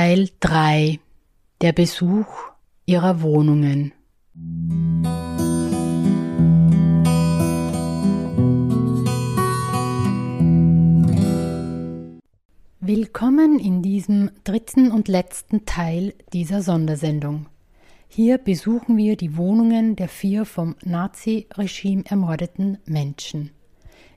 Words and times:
Teil 0.00 0.28
3 0.38 1.00
Der 1.60 1.72
Besuch 1.72 2.28
ihrer 2.86 3.20
Wohnungen. 3.20 3.92
Willkommen 12.78 13.58
in 13.58 13.82
diesem 13.82 14.30
dritten 14.44 14.92
und 14.92 15.08
letzten 15.08 15.66
Teil 15.66 16.14
dieser 16.32 16.62
Sondersendung. 16.62 17.46
Hier 18.06 18.38
besuchen 18.38 18.96
wir 18.96 19.16
die 19.16 19.36
Wohnungen 19.36 19.96
der 19.96 20.08
vier 20.08 20.44
vom 20.44 20.76
Nazi-Regime 20.84 22.04
ermordeten 22.06 22.78
Menschen. 22.84 23.50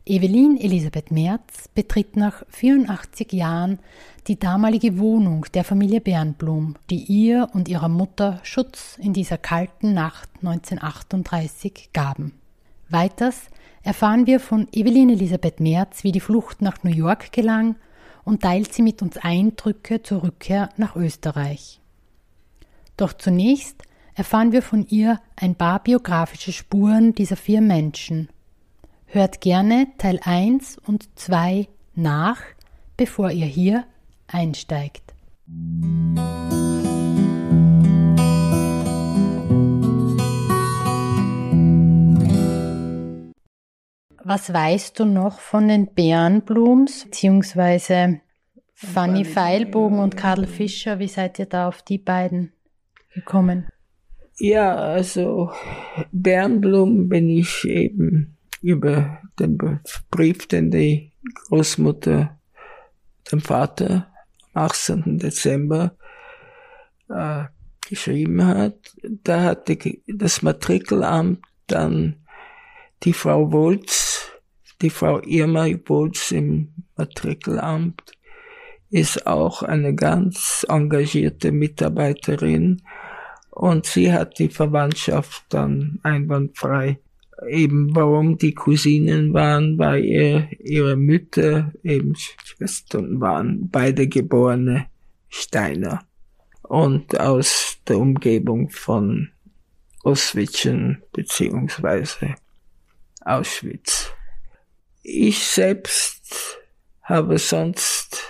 Evelyn 0.04 0.58
Elisabeth 0.58 1.12
Merz 1.12 1.68
betritt 1.76 2.16
nach 2.16 2.44
84 2.50 3.34
Jahren 3.34 3.78
die 4.26 4.40
damalige 4.40 4.98
Wohnung 4.98 5.46
der 5.54 5.64
Familie 5.64 6.02
Bernblum, 6.02 6.76
die 6.90 7.04
ihr 7.04 7.50
und 7.54 7.70
ihrer 7.70 7.88
Mutter 7.88 8.40
Schutz 8.42 8.98
in 9.00 9.14
dieser 9.14 9.38
kalten 9.38 9.94
Nacht 9.94 10.28
1938 10.38 11.90
gaben. 11.94 12.34
Weiters 12.90 13.42
erfahren 13.84 14.26
wir 14.26 14.40
von 14.40 14.68
Evelyn 14.72 15.12
Elisabeth 15.12 15.60
Merz, 15.60 16.04
wie 16.04 16.12
die 16.12 16.20
Flucht 16.20 16.64
nach 16.64 16.84
New 16.84 16.90
York 16.90 17.32
gelang 17.32 17.76
und 18.24 18.42
teilt 18.42 18.74
sie 18.74 18.82
mit 18.82 19.04
uns 19.04 19.18
Eindrücke 19.18 20.02
zur 20.02 20.24
Rückkehr 20.24 20.70
nach 20.78 20.96
Österreich. 20.96 21.80
Doch 22.98 23.14
zunächst 23.14 23.84
erfahren 24.16 24.52
wir 24.52 24.64
von 24.64 24.84
ihr 24.88 25.22
ein 25.36 25.54
paar 25.54 25.84
biografische 25.84 26.54
Spuren 26.54 27.14
dieser 27.14 27.36
vier 27.36 27.62
Menschen– 27.62 28.30
Hört 29.14 29.42
gerne 29.42 29.88
Teil 29.98 30.22
1 30.24 30.78
und 30.88 31.20
2 31.20 31.68
nach, 31.96 32.42
bevor 32.96 33.30
ihr 33.30 33.46
hier 33.46 33.84
einsteigt. 34.26 35.04
Was 44.24 44.54
weißt 44.54 44.98
du 44.98 45.04
noch 45.04 45.42
von 45.42 45.68
den 45.68 45.88
Bärenblums, 45.88 47.04
beziehungsweise 47.04 48.22
Fanny 48.74 49.26
Feilbogen 49.26 50.00
und 50.00 50.16
Karl 50.16 50.48
Fischer? 50.48 51.00
Wie 51.00 51.10
seid 51.10 51.38
ihr 51.38 51.48
da 51.48 51.68
auf 51.68 51.82
die 51.82 51.98
beiden 51.98 52.54
gekommen? 53.14 53.68
Ja, 54.38 54.74
also 54.74 55.52
Bärenblum 56.14 57.10
bin 57.10 57.30
ich 57.30 57.66
eben 57.66 58.38
über 58.62 59.20
den 59.40 59.58
Brief, 60.10 60.48
den 60.48 60.72
die 60.72 61.12
Großmutter 61.48 62.40
dem 63.32 63.42
Vater 63.42 64.08
am 64.54 64.64
18. 64.64 65.18
Dezember 65.18 65.96
äh, 67.10 67.46
geschrieben 67.88 68.46
hat. 68.46 68.78
Da 69.04 69.44
hat 69.44 69.68
die, 69.68 70.04
das 70.08 70.42
Matrikelamt 70.42 71.44
dann 71.68 72.26
die 73.04 73.14
Frau 73.14 73.52
Wolz, 73.52 74.32
die 74.82 74.90
Frau 74.90 75.20
Irma 75.22 75.68
Wolz 75.86 76.32
im 76.32 76.74
Matrikelamt, 76.96 78.12
ist 78.90 79.26
auch 79.26 79.64
eine 79.64 79.96
ganz 79.96 80.66
engagierte 80.68 81.52
Mitarbeiterin 81.52 82.82
und 83.50 83.86
sie 83.86 84.12
hat 84.12 84.38
die 84.38 84.50
Verwandtschaft 84.50 85.46
dann 85.50 86.00
einwandfrei 86.04 87.00
eben 87.48 87.96
warum 87.96 88.38
die 88.38 88.54
Cousinen 88.54 89.34
waren, 89.34 89.78
weil 89.78 90.04
ihr, 90.04 90.50
ihre 90.60 90.96
Mütter 90.96 91.74
eben 91.84 92.16
Schwestern 92.16 93.20
waren, 93.20 93.70
beide 93.70 94.08
geborene 94.08 94.88
Steiner 95.30 96.06
und 96.64 97.20
aus 97.20 97.78
der 97.88 97.98
Umgebung 97.98 98.70
von 98.70 99.30
Oswitschen 100.04 101.04
beziehungsweise 101.12 102.36
Auschwitz. 103.22 104.12
Ich 105.04 105.40
selbst 105.46 106.60
habe 107.02 107.38
sonst 107.38 108.24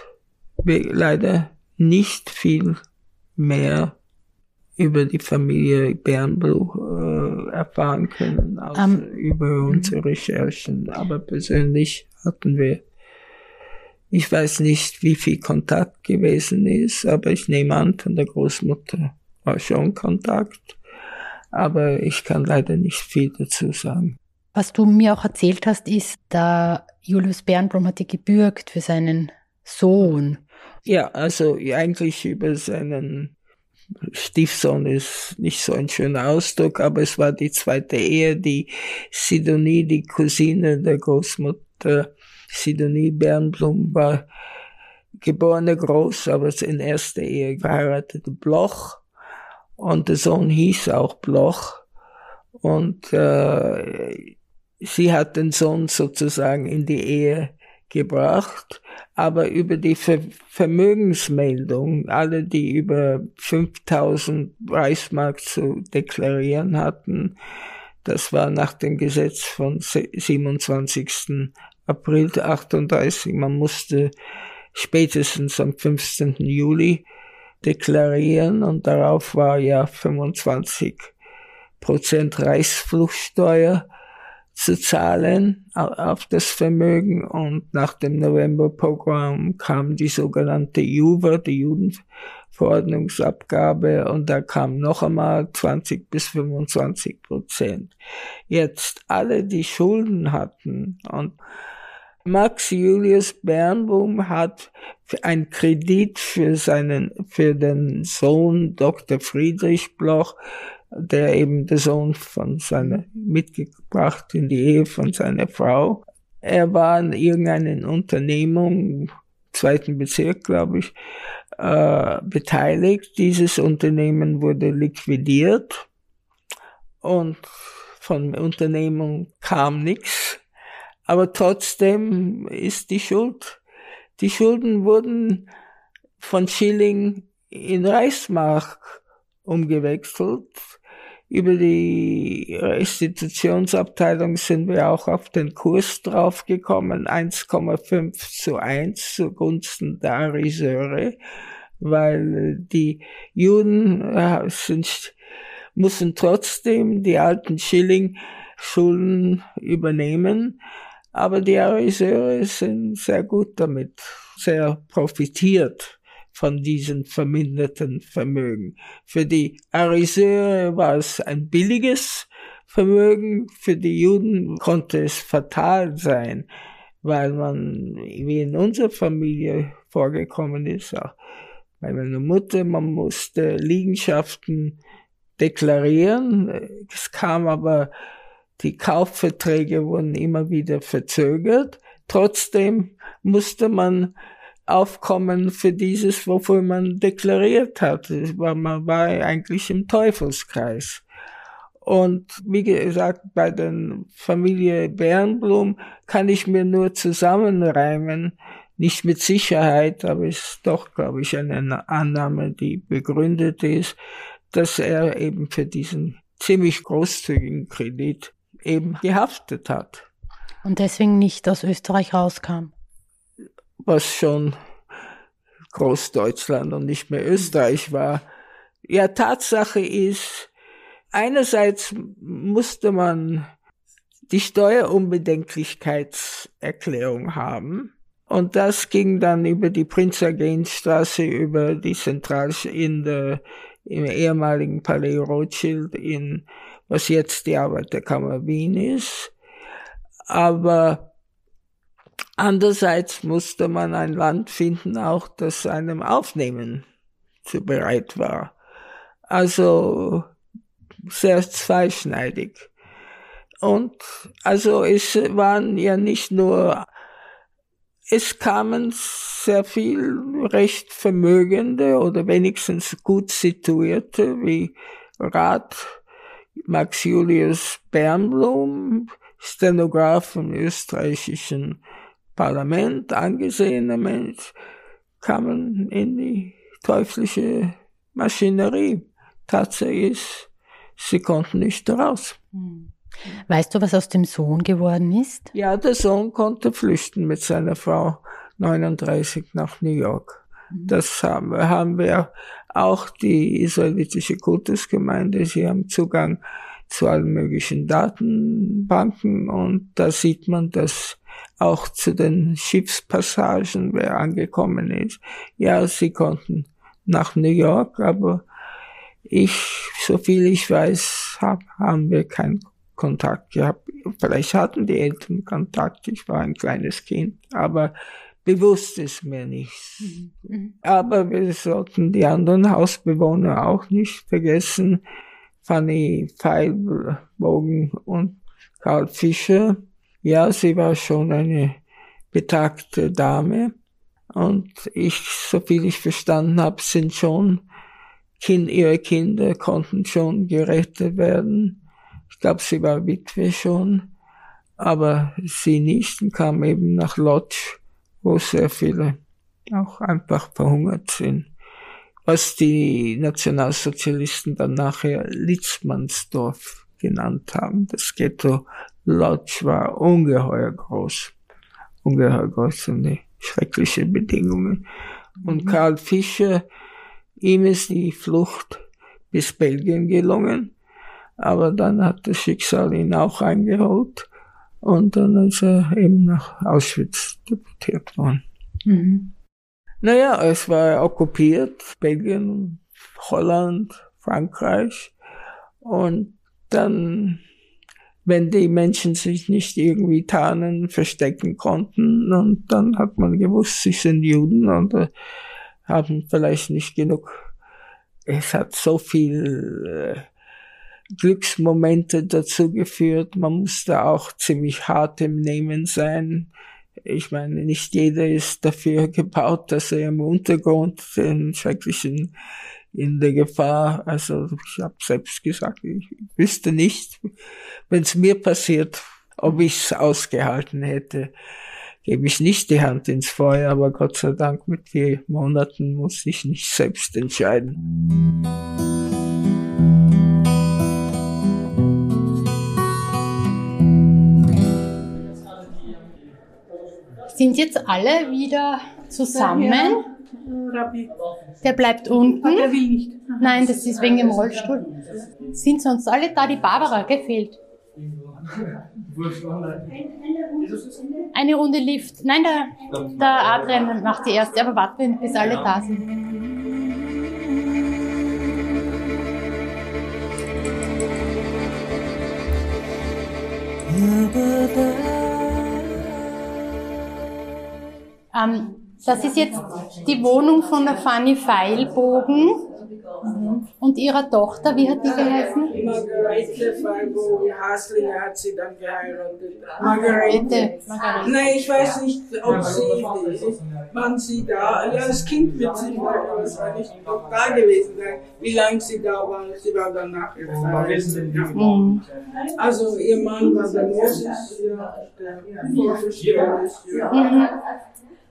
leider 0.63 1.51
nicht 1.77 2.29
viel 2.29 2.77
mehr 3.35 3.97
über 4.77 5.05
die 5.05 5.19
Familie 5.19 5.95
Bernbluch 5.95 6.75
äh, 6.75 6.80
erfahren 7.51 8.09
können, 8.09 8.59
als 8.59 8.77
um, 8.79 9.01
über 9.11 9.47
mhm. 9.47 9.69
unsere 9.69 10.05
Recherchen. 10.05 10.89
Aber 10.89 11.19
persönlich 11.19 12.07
hatten 12.23 12.57
wir, 12.57 12.81
ich 14.09 14.31
weiß 14.31 14.59
nicht, 14.61 15.03
wie 15.03 15.15
viel 15.15 15.39
Kontakt 15.39 16.03
gewesen 16.03 16.65
ist, 16.65 17.05
aber 17.05 17.31
ich 17.31 17.47
nehme 17.47 17.75
an, 17.75 17.97
von 17.97 18.15
der 18.15 18.25
Großmutter 18.25 19.15
war 19.43 19.59
schon 19.59 19.93
Kontakt. 19.93 20.77
Aber 21.51 22.01
ich 22.01 22.23
kann 22.23 22.45
leider 22.45 22.77
nicht 22.77 22.97
viel 22.99 23.31
dazu 23.37 23.71
sagen. 23.73 24.17
Was 24.53 24.73
du 24.73 24.85
mir 24.85 25.13
auch 25.13 25.23
erzählt 25.23 25.65
hast, 25.65 25.87
ist, 25.87 26.19
da 26.29 26.85
Julius 27.01 27.41
Bernblum 27.41 27.87
hatte 27.87 28.05
gebürgt 28.05 28.69
für 28.69 28.81
seinen 28.81 29.31
Sohn. 29.63 30.37
Ja, 30.83 31.07
also 31.11 31.57
eigentlich 31.57 32.25
über 32.25 32.55
seinen 32.55 33.35
Stiefsohn 34.11 34.85
ist 34.85 35.35
nicht 35.37 35.61
so 35.61 35.73
ein 35.73 35.89
schöner 35.89 36.29
Ausdruck, 36.29 36.79
aber 36.79 37.01
es 37.01 37.17
war 37.17 37.31
die 37.31 37.51
zweite 37.51 37.97
Ehe, 37.97 38.37
die 38.37 38.69
Sidonie, 39.11 39.85
die 39.85 40.03
Cousine 40.03 40.79
der 40.79 40.97
Großmutter 40.97 42.13
Sidonie 42.47 43.11
Bernblum 43.11 43.93
war 43.93 44.27
geborene 45.19 45.77
Groß, 45.77 46.27
aber 46.27 46.49
in 46.61 46.79
erster 46.79 47.21
Ehe 47.21 47.57
verheiratete 47.59 48.31
Bloch 48.31 48.97
und 49.75 50.09
der 50.09 50.15
Sohn 50.15 50.49
hieß 50.49 50.89
auch 50.89 51.15
Bloch 51.15 51.81
und 52.51 53.11
äh, 53.13 54.35
sie 54.79 55.13
hat 55.13 55.37
den 55.37 55.51
Sohn 55.51 55.87
sozusagen 55.87 56.65
in 56.65 56.85
die 56.85 57.03
Ehe 57.03 57.49
gebracht 57.91 58.81
aber 59.21 59.49
über 59.49 59.77
die 59.77 59.95
Ver 59.95 60.19
Vermögensmeldung, 60.47 62.09
alle, 62.09 62.43
die 62.43 62.71
über 62.71 63.21
5000 63.37 64.53
Reichsmark 64.69 65.39
zu 65.39 65.83
deklarieren 65.93 66.77
hatten, 66.77 67.37
das 68.03 68.33
war 68.33 68.49
nach 68.49 68.73
dem 68.73 68.97
Gesetz 68.97 69.43
von 69.43 69.79
27. 69.79 71.51
April 71.85 72.31
38. 72.35 73.33
Man 73.33 73.53
musste 73.57 74.09
spätestens 74.73 75.59
am 75.59 75.77
15. 75.77 76.37
Juli 76.39 77.05
deklarieren 77.63 78.63
und 78.63 78.87
darauf 78.87 79.35
war 79.35 79.59
ja 79.59 79.85
25 79.85 80.97
Prozent 81.79 82.39
Reichsfluchtsteuer 82.39 83.87
zu 84.61 84.79
zahlen 84.79 85.65
auf 85.73 86.27
das 86.27 86.51
Vermögen 86.51 87.27
und 87.27 87.73
nach 87.73 87.93
dem 87.93 88.19
Novemberprogramm 88.19 89.57
kam 89.57 89.95
die 89.95 90.07
sogenannte 90.07 90.81
JUVA, 90.81 91.39
die 91.39 91.61
Judenverordnungsabgabe 91.61 94.07
und 94.11 94.29
da 94.29 94.41
kam 94.41 94.77
noch 94.77 95.01
einmal 95.01 95.49
20 95.51 96.11
bis 96.11 96.27
25 96.27 97.23
Prozent. 97.23 97.97
Jetzt 98.47 99.01
alle, 99.07 99.43
die 99.43 99.63
Schulden 99.63 100.31
hatten 100.31 100.99
und 101.09 101.33
Max 102.23 102.69
Julius 102.69 103.33
Bernbohm 103.41 104.29
hat 104.29 104.71
ein 105.23 105.49
Kredit 105.49 106.19
für 106.19 106.55
seinen, 106.55 107.11
für 107.27 107.55
den 107.55 108.03
Sohn 108.03 108.75
Dr. 108.75 109.19
Friedrich 109.19 109.97
Bloch 109.97 110.35
der 110.91 111.35
eben 111.35 111.65
der 111.67 111.77
Sohn 111.77 112.13
von 112.13 112.59
seiner, 112.59 113.05
mitgebracht 113.13 114.33
in 114.35 114.49
die 114.49 114.59
Ehe 114.59 114.85
von 114.85 115.13
seiner 115.13 115.47
Frau. 115.47 116.03
Er 116.41 116.73
war 116.73 116.99
in 116.99 117.13
irgendeiner 117.13 117.87
Unternehmung, 117.87 119.11
zweiten 119.53 119.97
Bezirk, 119.97 120.43
glaube 120.43 120.79
ich, 120.79 120.93
äh, 121.57 122.19
beteiligt. 122.23 123.17
Dieses 123.17 123.59
Unternehmen 123.59 124.41
wurde 124.41 124.71
liquidiert 124.71 125.87
und 126.99 127.37
von 127.99 128.35
Unternehmung 128.35 129.31
kam 129.39 129.83
nichts. 129.83 130.39
Aber 131.05 131.31
trotzdem 131.31 132.47
ist 132.47 132.89
die 132.89 132.99
Schuld, 132.99 133.61
die 134.19 134.29
Schulden 134.29 134.85
wurden 134.85 135.49
von 136.19 136.47
Schilling 136.47 137.23
in 137.49 137.85
Reichsmark 137.85 139.01
umgewechselt 139.43 140.80
über 141.31 141.55
die 141.55 142.57
Restitutionsabteilung 142.59 144.35
sind 144.35 144.67
wir 144.67 144.89
auch 144.89 145.07
auf 145.07 145.29
den 145.29 145.53
Kurs 145.53 146.01
draufgekommen, 146.01 147.07
1,5 147.07 148.17
zu 148.17 148.57
1 148.57 149.15
zugunsten 149.15 150.01
der 150.01 150.13
Ariseure, 150.13 151.13
weil 151.79 152.57
die 152.59 153.05
Juden 153.33 154.13
äh, 154.13 154.43
sind, 154.49 155.15
müssen 155.73 156.15
trotzdem 156.15 157.01
die 157.01 157.17
alten 157.17 157.57
Schilling-Schulden 157.57 159.41
übernehmen, 159.55 160.61
aber 161.13 161.39
die 161.39 161.57
Ariseure 161.57 162.43
sind 162.43 162.97
sehr 162.97 163.23
gut 163.23 163.57
damit, 163.57 164.01
sehr 164.35 164.83
profitiert 164.89 166.00
von 166.31 166.63
diesen 166.63 167.05
verminderten 167.05 168.01
Vermögen. 168.01 168.75
Für 169.05 169.25
die 169.25 169.59
Ariseure 169.71 170.75
war 170.75 170.95
es 170.95 171.19
ein 171.19 171.49
billiges 171.49 172.27
Vermögen, 172.65 173.47
für 173.59 173.75
die 173.75 173.99
Juden 173.99 174.57
konnte 174.57 175.03
es 175.03 175.19
fatal 175.19 175.97
sein, 175.97 176.47
weil 177.01 177.33
man, 177.33 177.95
wie 177.95 178.41
in 178.41 178.55
unserer 178.55 178.89
Familie 178.89 179.73
vorgekommen 179.89 180.65
ist, 180.65 180.97
auch 180.97 181.13
bei 181.81 181.91
meiner 181.91 182.19
Mutter, 182.19 182.63
man 182.63 182.93
musste 182.93 183.55
Liegenschaften 183.55 184.79
deklarieren. 185.39 186.87
Es 186.93 187.11
kam 187.11 187.47
aber, 187.47 187.89
die 188.61 188.77
Kaufverträge 188.77 189.83
wurden 189.85 190.13
immer 190.13 190.51
wieder 190.51 190.81
verzögert. 190.81 191.79
Trotzdem 192.07 192.97
musste 193.23 193.67
man 193.67 194.15
aufkommen 194.65 195.49
für 195.49 195.73
dieses, 195.73 196.27
wofür 196.27 196.61
man 196.61 196.99
deklariert 196.99 197.81
hat. 197.81 198.09
Man 198.09 198.85
war 198.87 199.07
eigentlich 199.07 199.69
im 199.69 199.87
Teufelskreis. 199.87 201.03
Und 201.79 202.31
wie 202.45 202.63
gesagt, 202.63 203.21
bei 203.33 203.49
der 203.49 203.73
Familie 204.15 204.87
Bernblum 204.87 205.79
kann 206.05 206.29
ich 206.29 206.45
mir 206.45 206.63
nur 206.63 206.93
zusammenreimen, 206.93 208.37
nicht 208.77 209.03
mit 209.03 209.21
Sicherheit, 209.21 210.05
aber 210.05 210.25
ist 210.25 210.61
doch, 210.63 210.93
glaube 210.93 211.21
ich, 211.21 211.37
eine 211.37 211.87
Annahme, 211.89 212.51
die 212.51 212.77
begründet 212.77 213.63
ist, 213.63 213.95
dass 214.51 214.79
er 214.79 215.17
eben 215.17 215.49
für 215.49 215.65
diesen 215.65 216.19
ziemlich 216.39 216.83
großzügigen 216.83 217.67
Kredit 217.67 218.33
eben 218.63 218.97
gehaftet 219.01 219.69
hat. 219.69 220.03
Und 220.63 220.79
deswegen 220.79 221.19
nicht 221.19 221.47
aus 221.49 221.63
Österreich 221.63 222.13
rauskam. 222.13 222.73
Was 223.85 224.05
schon 224.05 224.55
Großdeutschland 225.71 226.73
und 226.73 226.85
nicht 226.85 227.09
mehr 227.09 227.25
Österreich 227.25 227.91
war. 227.91 228.21
Ja, 228.83 229.07
Tatsache 229.09 229.79
ist, 229.79 230.49
einerseits 231.11 231.93
musste 232.19 232.91
man 232.91 233.45
die 234.21 234.39
Steuerunbedenklichkeitserklärung 234.39 237.35
haben. 237.35 237.93
Und 238.25 238.55
das 238.55 238.89
ging 238.89 239.19
dann 239.19 239.45
über 239.45 239.69
die 239.69 239.85
Prinzergenstraße, 239.85 241.23
über 241.23 241.75
die 241.75 241.93
Zentral 241.93 242.51
in 242.63 243.03
der, 243.03 243.43
im 243.83 244.05
ehemaligen 244.05 244.81
Palais 244.83 245.17
Rothschild 245.17 245.95
in, 245.95 246.45
was 246.87 247.09
jetzt 247.09 247.45
die 247.45 247.57
Arbeiterkammer 247.57 248.45
Wien 248.45 248.75
ist. 248.75 249.33
Aber 250.27 251.10
andererseits 252.41 253.23
musste 253.23 253.67
man 253.67 253.93
ein 253.93 254.13
Land 254.13 254.49
finden, 254.49 254.97
auch 254.97 255.27
das 255.27 255.67
einem 255.67 256.01
aufnehmen 256.01 256.85
zu 257.43 257.63
bereit 257.63 258.17
war. 258.17 258.55
Also 259.21 260.23
sehr 261.07 261.41
zweischneidig. 261.41 262.57
Und 263.59 263.93
also 264.43 264.83
es 264.83 265.15
waren 265.15 265.77
ja 265.77 265.97
nicht 265.97 266.31
nur, 266.31 266.85
es 268.09 268.39
kamen 268.39 268.91
sehr 268.91 269.63
viel 269.63 270.17
recht 270.51 270.91
Vermögende 270.91 271.99
oder 271.99 272.25
wenigstens 272.25 272.97
gut 273.03 273.29
situierte 273.29 274.35
wie 274.41 274.75
Rat 275.19 275.75
Max 276.65 277.03
Julius 277.03 277.79
Bernblum, 277.91 279.09
Stenograf 279.37 280.35
im 280.35 280.53
österreichischen 280.53 281.83
Parlament, 282.41 283.13
angesehener 283.13 283.97
Mensch, 283.97 284.51
kamen 285.19 285.89
in 285.89 286.17
die 286.17 286.53
teuflische 286.81 287.75
Maschinerie. 288.15 289.05
Tatsache 289.45 289.93
ist, 289.93 290.49
sie 290.97 291.19
konnten 291.19 291.59
nicht 291.59 291.87
raus. 291.87 292.35
Hm. 292.51 292.93
Weißt 293.47 293.75
du, 293.75 293.81
was 293.81 293.93
aus 293.93 294.09
dem 294.09 294.25
Sohn 294.25 294.63
geworden 294.63 295.11
ist? 295.11 295.51
Ja, 295.53 295.77
der 295.77 295.93
Sohn 295.93 296.33
konnte 296.33 296.73
flüchten 296.73 297.27
mit 297.27 297.43
seiner 297.43 297.75
Frau 297.75 298.17
39 298.57 299.53
nach 299.53 299.79
New 299.81 299.91
York. 299.91 300.43
Mhm. 300.71 300.87
Das 300.87 301.21
haben 301.21 301.51
wir, 301.51 301.69
haben 301.69 301.99
wir 301.99 302.31
auch 302.69 303.11
die 303.11 303.61
israelitische 303.61 304.37
Kultusgemeinde. 304.37 305.45
Sie 305.45 305.67
haben 305.67 305.89
Zugang 305.89 306.39
zu 306.89 307.07
allen 307.07 307.31
möglichen 307.31 307.85
Datenbanken 307.85 309.47
und 309.47 309.91
da 309.93 310.09
sieht 310.09 310.47
man, 310.47 310.71
dass 310.71 311.20
auch 311.61 311.87
zu 311.89 312.15
den 312.15 312.55
Schiffspassagen, 312.55 313.93
wer 313.93 314.17
angekommen 314.17 314.89
ist. 314.89 315.19
Ja, 315.57 315.85
sie 315.87 316.11
konnten 316.11 316.65
nach 317.05 317.35
New 317.35 317.49
York, 317.49 317.99
aber 317.99 318.45
ich, 319.23 319.51
so 320.05 320.17
viel 320.17 320.47
ich 320.47 320.69
weiß, 320.69 321.37
hab, 321.39 321.63
haben 321.77 322.09
wir 322.09 322.27
keinen 322.27 322.61
Kontakt 322.95 323.53
gehabt. 323.53 323.87
Vielleicht 324.19 324.55
hatten 324.55 324.87
die 324.87 324.99
Eltern 324.99 325.45
Kontakt, 325.45 326.07
ich 326.07 326.27
war 326.27 326.39
ein 326.39 326.55
kleines 326.55 327.05
Kind, 327.05 327.37
aber 327.53 327.93
bewusst 328.43 328.97
ist 328.97 329.23
mir 329.23 329.45
nichts. 329.45 330.03
Mhm. 330.41 330.73
Aber 330.81 331.29
wir 331.29 331.53
sollten 331.53 332.11
die 332.11 332.25
anderen 332.25 332.71
Hausbewohner 332.71 333.67
auch 333.67 333.87
nicht 333.91 334.27
vergessen. 334.27 335.03
Fanny 335.61 336.27
Pfeilbogen 336.39 337.91
und 338.05 338.41
Karl 338.79 339.07
Fischer. 339.07 339.77
Ja, 340.21 340.51
sie 340.51 340.75
war 340.75 340.95
schon 340.95 341.31
eine 341.31 341.75
betagte 342.31 343.11
Dame. 343.11 343.73
Und 344.33 344.71
ich, 344.93 345.15
so 345.15 345.59
viel 345.59 345.85
ich 345.85 345.99
verstanden 345.99 346.61
habe, 346.61 346.81
sind 346.81 347.13
schon 347.13 347.61
kind, 348.39 348.69
ihre 348.69 348.97
Kinder 348.97 349.55
konnten 349.55 350.05
schon 350.05 350.47
gerettet 350.47 351.17
werden. 351.17 351.89
Ich 352.29 352.39
glaube, 352.39 352.61
sie 352.61 352.81
war 352.81 353.05
Witwe 353.05 353.51
schon, 353.51 354.15
aber 354.77 355.35
sie 355.43 355.79
nicht 355.79 356.21
und 356.21 356.33
kam 356.33 356.63
eben 356.63 356.95
nach 356.95 357.17
Lodz, 357.17 357.79
wo 358.21 358.37
sehr 358.37 358.69
viele 358.69 359.17
auch 359.71 360.01
einfach 360.01 360.51
verhungert 360.53 361.11
sind. 361.11 361.47
Was 362.25 362.55
die 362.55 363.17
Nationalsozialisten 363.17 364.55
dann 364.55 364.75
nachher 364.75 365.27
Litzmannsdorf 365.27 366.87
genannt 366.99 367.53
haben. 367.55 367.87
Das 367.87 368.13
Ghetto 368.15 368.65
Lodz 369.05 369.63
war 369.63 369.99
ungeheuer 369.99 370.71
groß. 370.71 371.33
Ungeheuer 372.03 372.47
groß 372.47 372.89
und 372.89 373.19
schreckliche 373.39 374.05
Bedingungen. 374.05 374.85
Und 375.45 375.65
mhm. 375.65 375.67
Karl 375.67 375.97
Fischer, 375.97 376.63
Ihm 377.41 377.65
ist 377.65 377.89
die 377.89 378.11
Flucht 378.11 378.79
bis 379.31 379.51
Belgien 379.51 380.07
gelungen, 380.07 380.75
aber 381.35 381.71
dann 381.71 382.05
hat 382.05 382.27
das 382.27 382.37
Schicksal 382.37 382.93
ihn 382.93 383.15
auch 383.15 383.41
eingeholt 383.41 384.29
und 384.79 385.15
dann 385.15 385.47
ist 385.47 385.63
er 385.63 385.91
eben 385.97 386.25
nach 386.25 386.63
Auschwitz 386.63 387.39
deportiert 387.49 388.15
worden. 388.15 388.43
Mhm. 388.85 389.33
Naja, 390.01 390.39
es 390.43 390.69
war 390.69 391.03
okkupiert, 391.03 391.97
Belgien, 391.99 392.79
Holland, 393.31 394.07
Frankreich 394.19 395.15
und 395.79 396.37
dann 396.69 397.39
wenn 398.23 398.51
die 398.51 398.67
Menschen 398.67 399.15
sich 399.15 399.49
nicht 399.49 399.77
irgendwie 399.77 400.25
tarnen, 400.25 400.89
verstecken 400.89 401.57
konnten. 401.57 402.31
Und 402.31 402.71
dann 402.71 402.97
hat 402.97 403.17
man 403.17 403.39
gewusst, 403.39 403.81
sie 403.81 403.93
sind 403.93 404.23
Juden 404.23 404.69
und 404.69 404.93
äh, 404.93 405.07
haben 405.83 406.27
vielleicht 406.29 406.69
nicht 406.69 406.95
genug. 406.95 407.31
Es 408.25 408.53
hat 408.53 408.75
so 408.75 408.97
viel 408.97 410.15
äh, 410.15 410.21
Glücksmomente 411.19 412.23
dazu 412.23 412.71
geführt. 412.71 413.35
Man 413.35 413.53
musste 413.53 414.03
auch 414.03 414.31
ziemlich 414.33 414.87
hart 414.87 415.21
im 415.21 415.41
Nehmen 415.41 415.85
sein. 415.85 416.51
Ich 417.03 417.31
meine, 417.31 417.65
nicht 417.65 417.95
jeder 417.95 418.27
ist 418.27 418.63
dafür 418.63 419.07
gebaut, 419.07 419.71
dass 419.71 419.91
er 419.91 420.09
im 420.09 420.21
Untergrund 420.21 421.01
den 421.17 421.53
schrecklichen 421.53 422.35
in 422.93 423.19
der 423.19 423.33
Gefahr. 423.33 424.07
Also 424.07 424.47
ich 424.51 424.83
habe 424.83 424.95
selbst 425.01 425.43
gesagt, 425.43 425.83
ich 425.83 426.09
wüsste 426.35 426.71
nicht, 426.71 427.19
wenn 427.89 428.03
es 428.03 428.15
mir 428.15 428.41
passiert, 428.41 429.03
ob 429.37 429.59
ich 429.59 429.75
es 429.75 429.93
ausgehalten 429.93 430.83
hätte 430.83 431.31
gebe 432.03 432.25
ich 432.25 432.39
nicht 432.39 432.69
die 432.69 432.81
Hand 432.81 433.07
ins 433.07 433.29
Feuer, 433.29 433.71
aber 433.71 433.91
Gott 433.91 434.17
sei 434.17 434.31
Dank 434.31 434.67
mit 434.67 434.89
vier 434.89 435.23
Monaten 435.27 435.95
muss 435.95 436.25
ich 436.25 436.45
nicht 436.45 436.67
selbst 436.69 437.15
entscheiden. 437.15 438.43
Sind 447.35 447.57
jetzt 447.57 447.77
alle 447.87 448.31
wieder 448.31 448.81
zusammen? 449.09 449.71
Der 451.63 451.73
bleibt 451.73 452.07
unten. 452.07 452.45
Ah, 452.45 452.51
der 452.51 452.71
will 452.71 452.89
nicht. 452.89 453.11
Nein, 453.39 453.67
das 453.67 453.85
ist 453.85 454.01
wegen 454.01 454.17
dem 454.17 454.29
Rollstuhl. 454.29 454.85
Sind 455.51 455.81
sonst 455.81 456.07
alle 456.07 456.33
da? 456.33 456.47
Die 456.47 456.57
Barbara 456.57 457.03
gefehlt. 457.03 457.57
eine 461.33 461.55
Runde 461.55 461.79
Lift. 461.79 462.23
Nein, 462.23 462.43
der, 462.43 463.09
der 463.19 463.45
Adrian 463.53 464.03
macht 464.03 464.25
die 464.25 464.31
erste, 464.31 464.61
aber 464.61 464.75
warten, 464.75 465.19
bis 465.19 465.35
alle 465.35 465.55
da 465.55 465.81
sind. 465.81 466.21
Ähm, 478.33 478.80
das 479.05 479.23
ist 479.23 479.37
jetzt 479.37 479.59
die 480.07 480.23
Wohnung 480.23 480.63
von 480.63 480.85
der 480.85 480.97
Fanny 480.97 481.35
Feilbogen 481.35 482.67
und 483.79 483.97
ihrer 483.97 484.29
Tochter. 484.29 484.75
Wie 484.75 484.89
hat 484.89 485.03
die 485.03 485.09
geheißen? 485.09 485.85
Margarete 485.85 486.73
Feilbogen 486.81 487.53
Haslinger 487.59 488.21
hat 488.21 488.37
sie 488.37 488.55
dann 488.55 488.77
geheiratet. 488.79 489.61
Margarete. 489.81 490.79
Margarete. 490.87 491.31
Nein, 491.31 491.47
ich 491.55 491.69
weiß 491.69 492.01
nicht, 492.03 492.21
ob 492.43 492.63
sie, 492.63 493.05
wann 493.93 494.17
sie 494.17 494.45
da, 494.45 494.85
ja, 494.91 495.07
das 495.07 495.25
Kind 495.25 495.57
wird 495.59 495.77
sie 495.77 495.97
wahrscheinlich 495.97 496.89
noch 497.05 497.29
da 497.29 497.55
gewesen 497.55 497.95
sein, 497.97 498.19
wie 498.39 498.53
lange 498.53 498.81
sie 498.81 499.01
da 499.01 499.13
war. 499.13 499.45
Sie 499.55 499.73
war 499.73 499.91
dann 499.91 500.11
nachher. 500.11 500.47
Mhm. 501.53 502.01
Also 502.57 502.97
ihr 502.97 503.23
Mann 503.23 503.55
war 503.55 503.71
der 503.71 503.87
Moses, 503.87 504.61
der 505.19 505.69
Vorversteher 505.75 506.61
ist. 506.63 506.85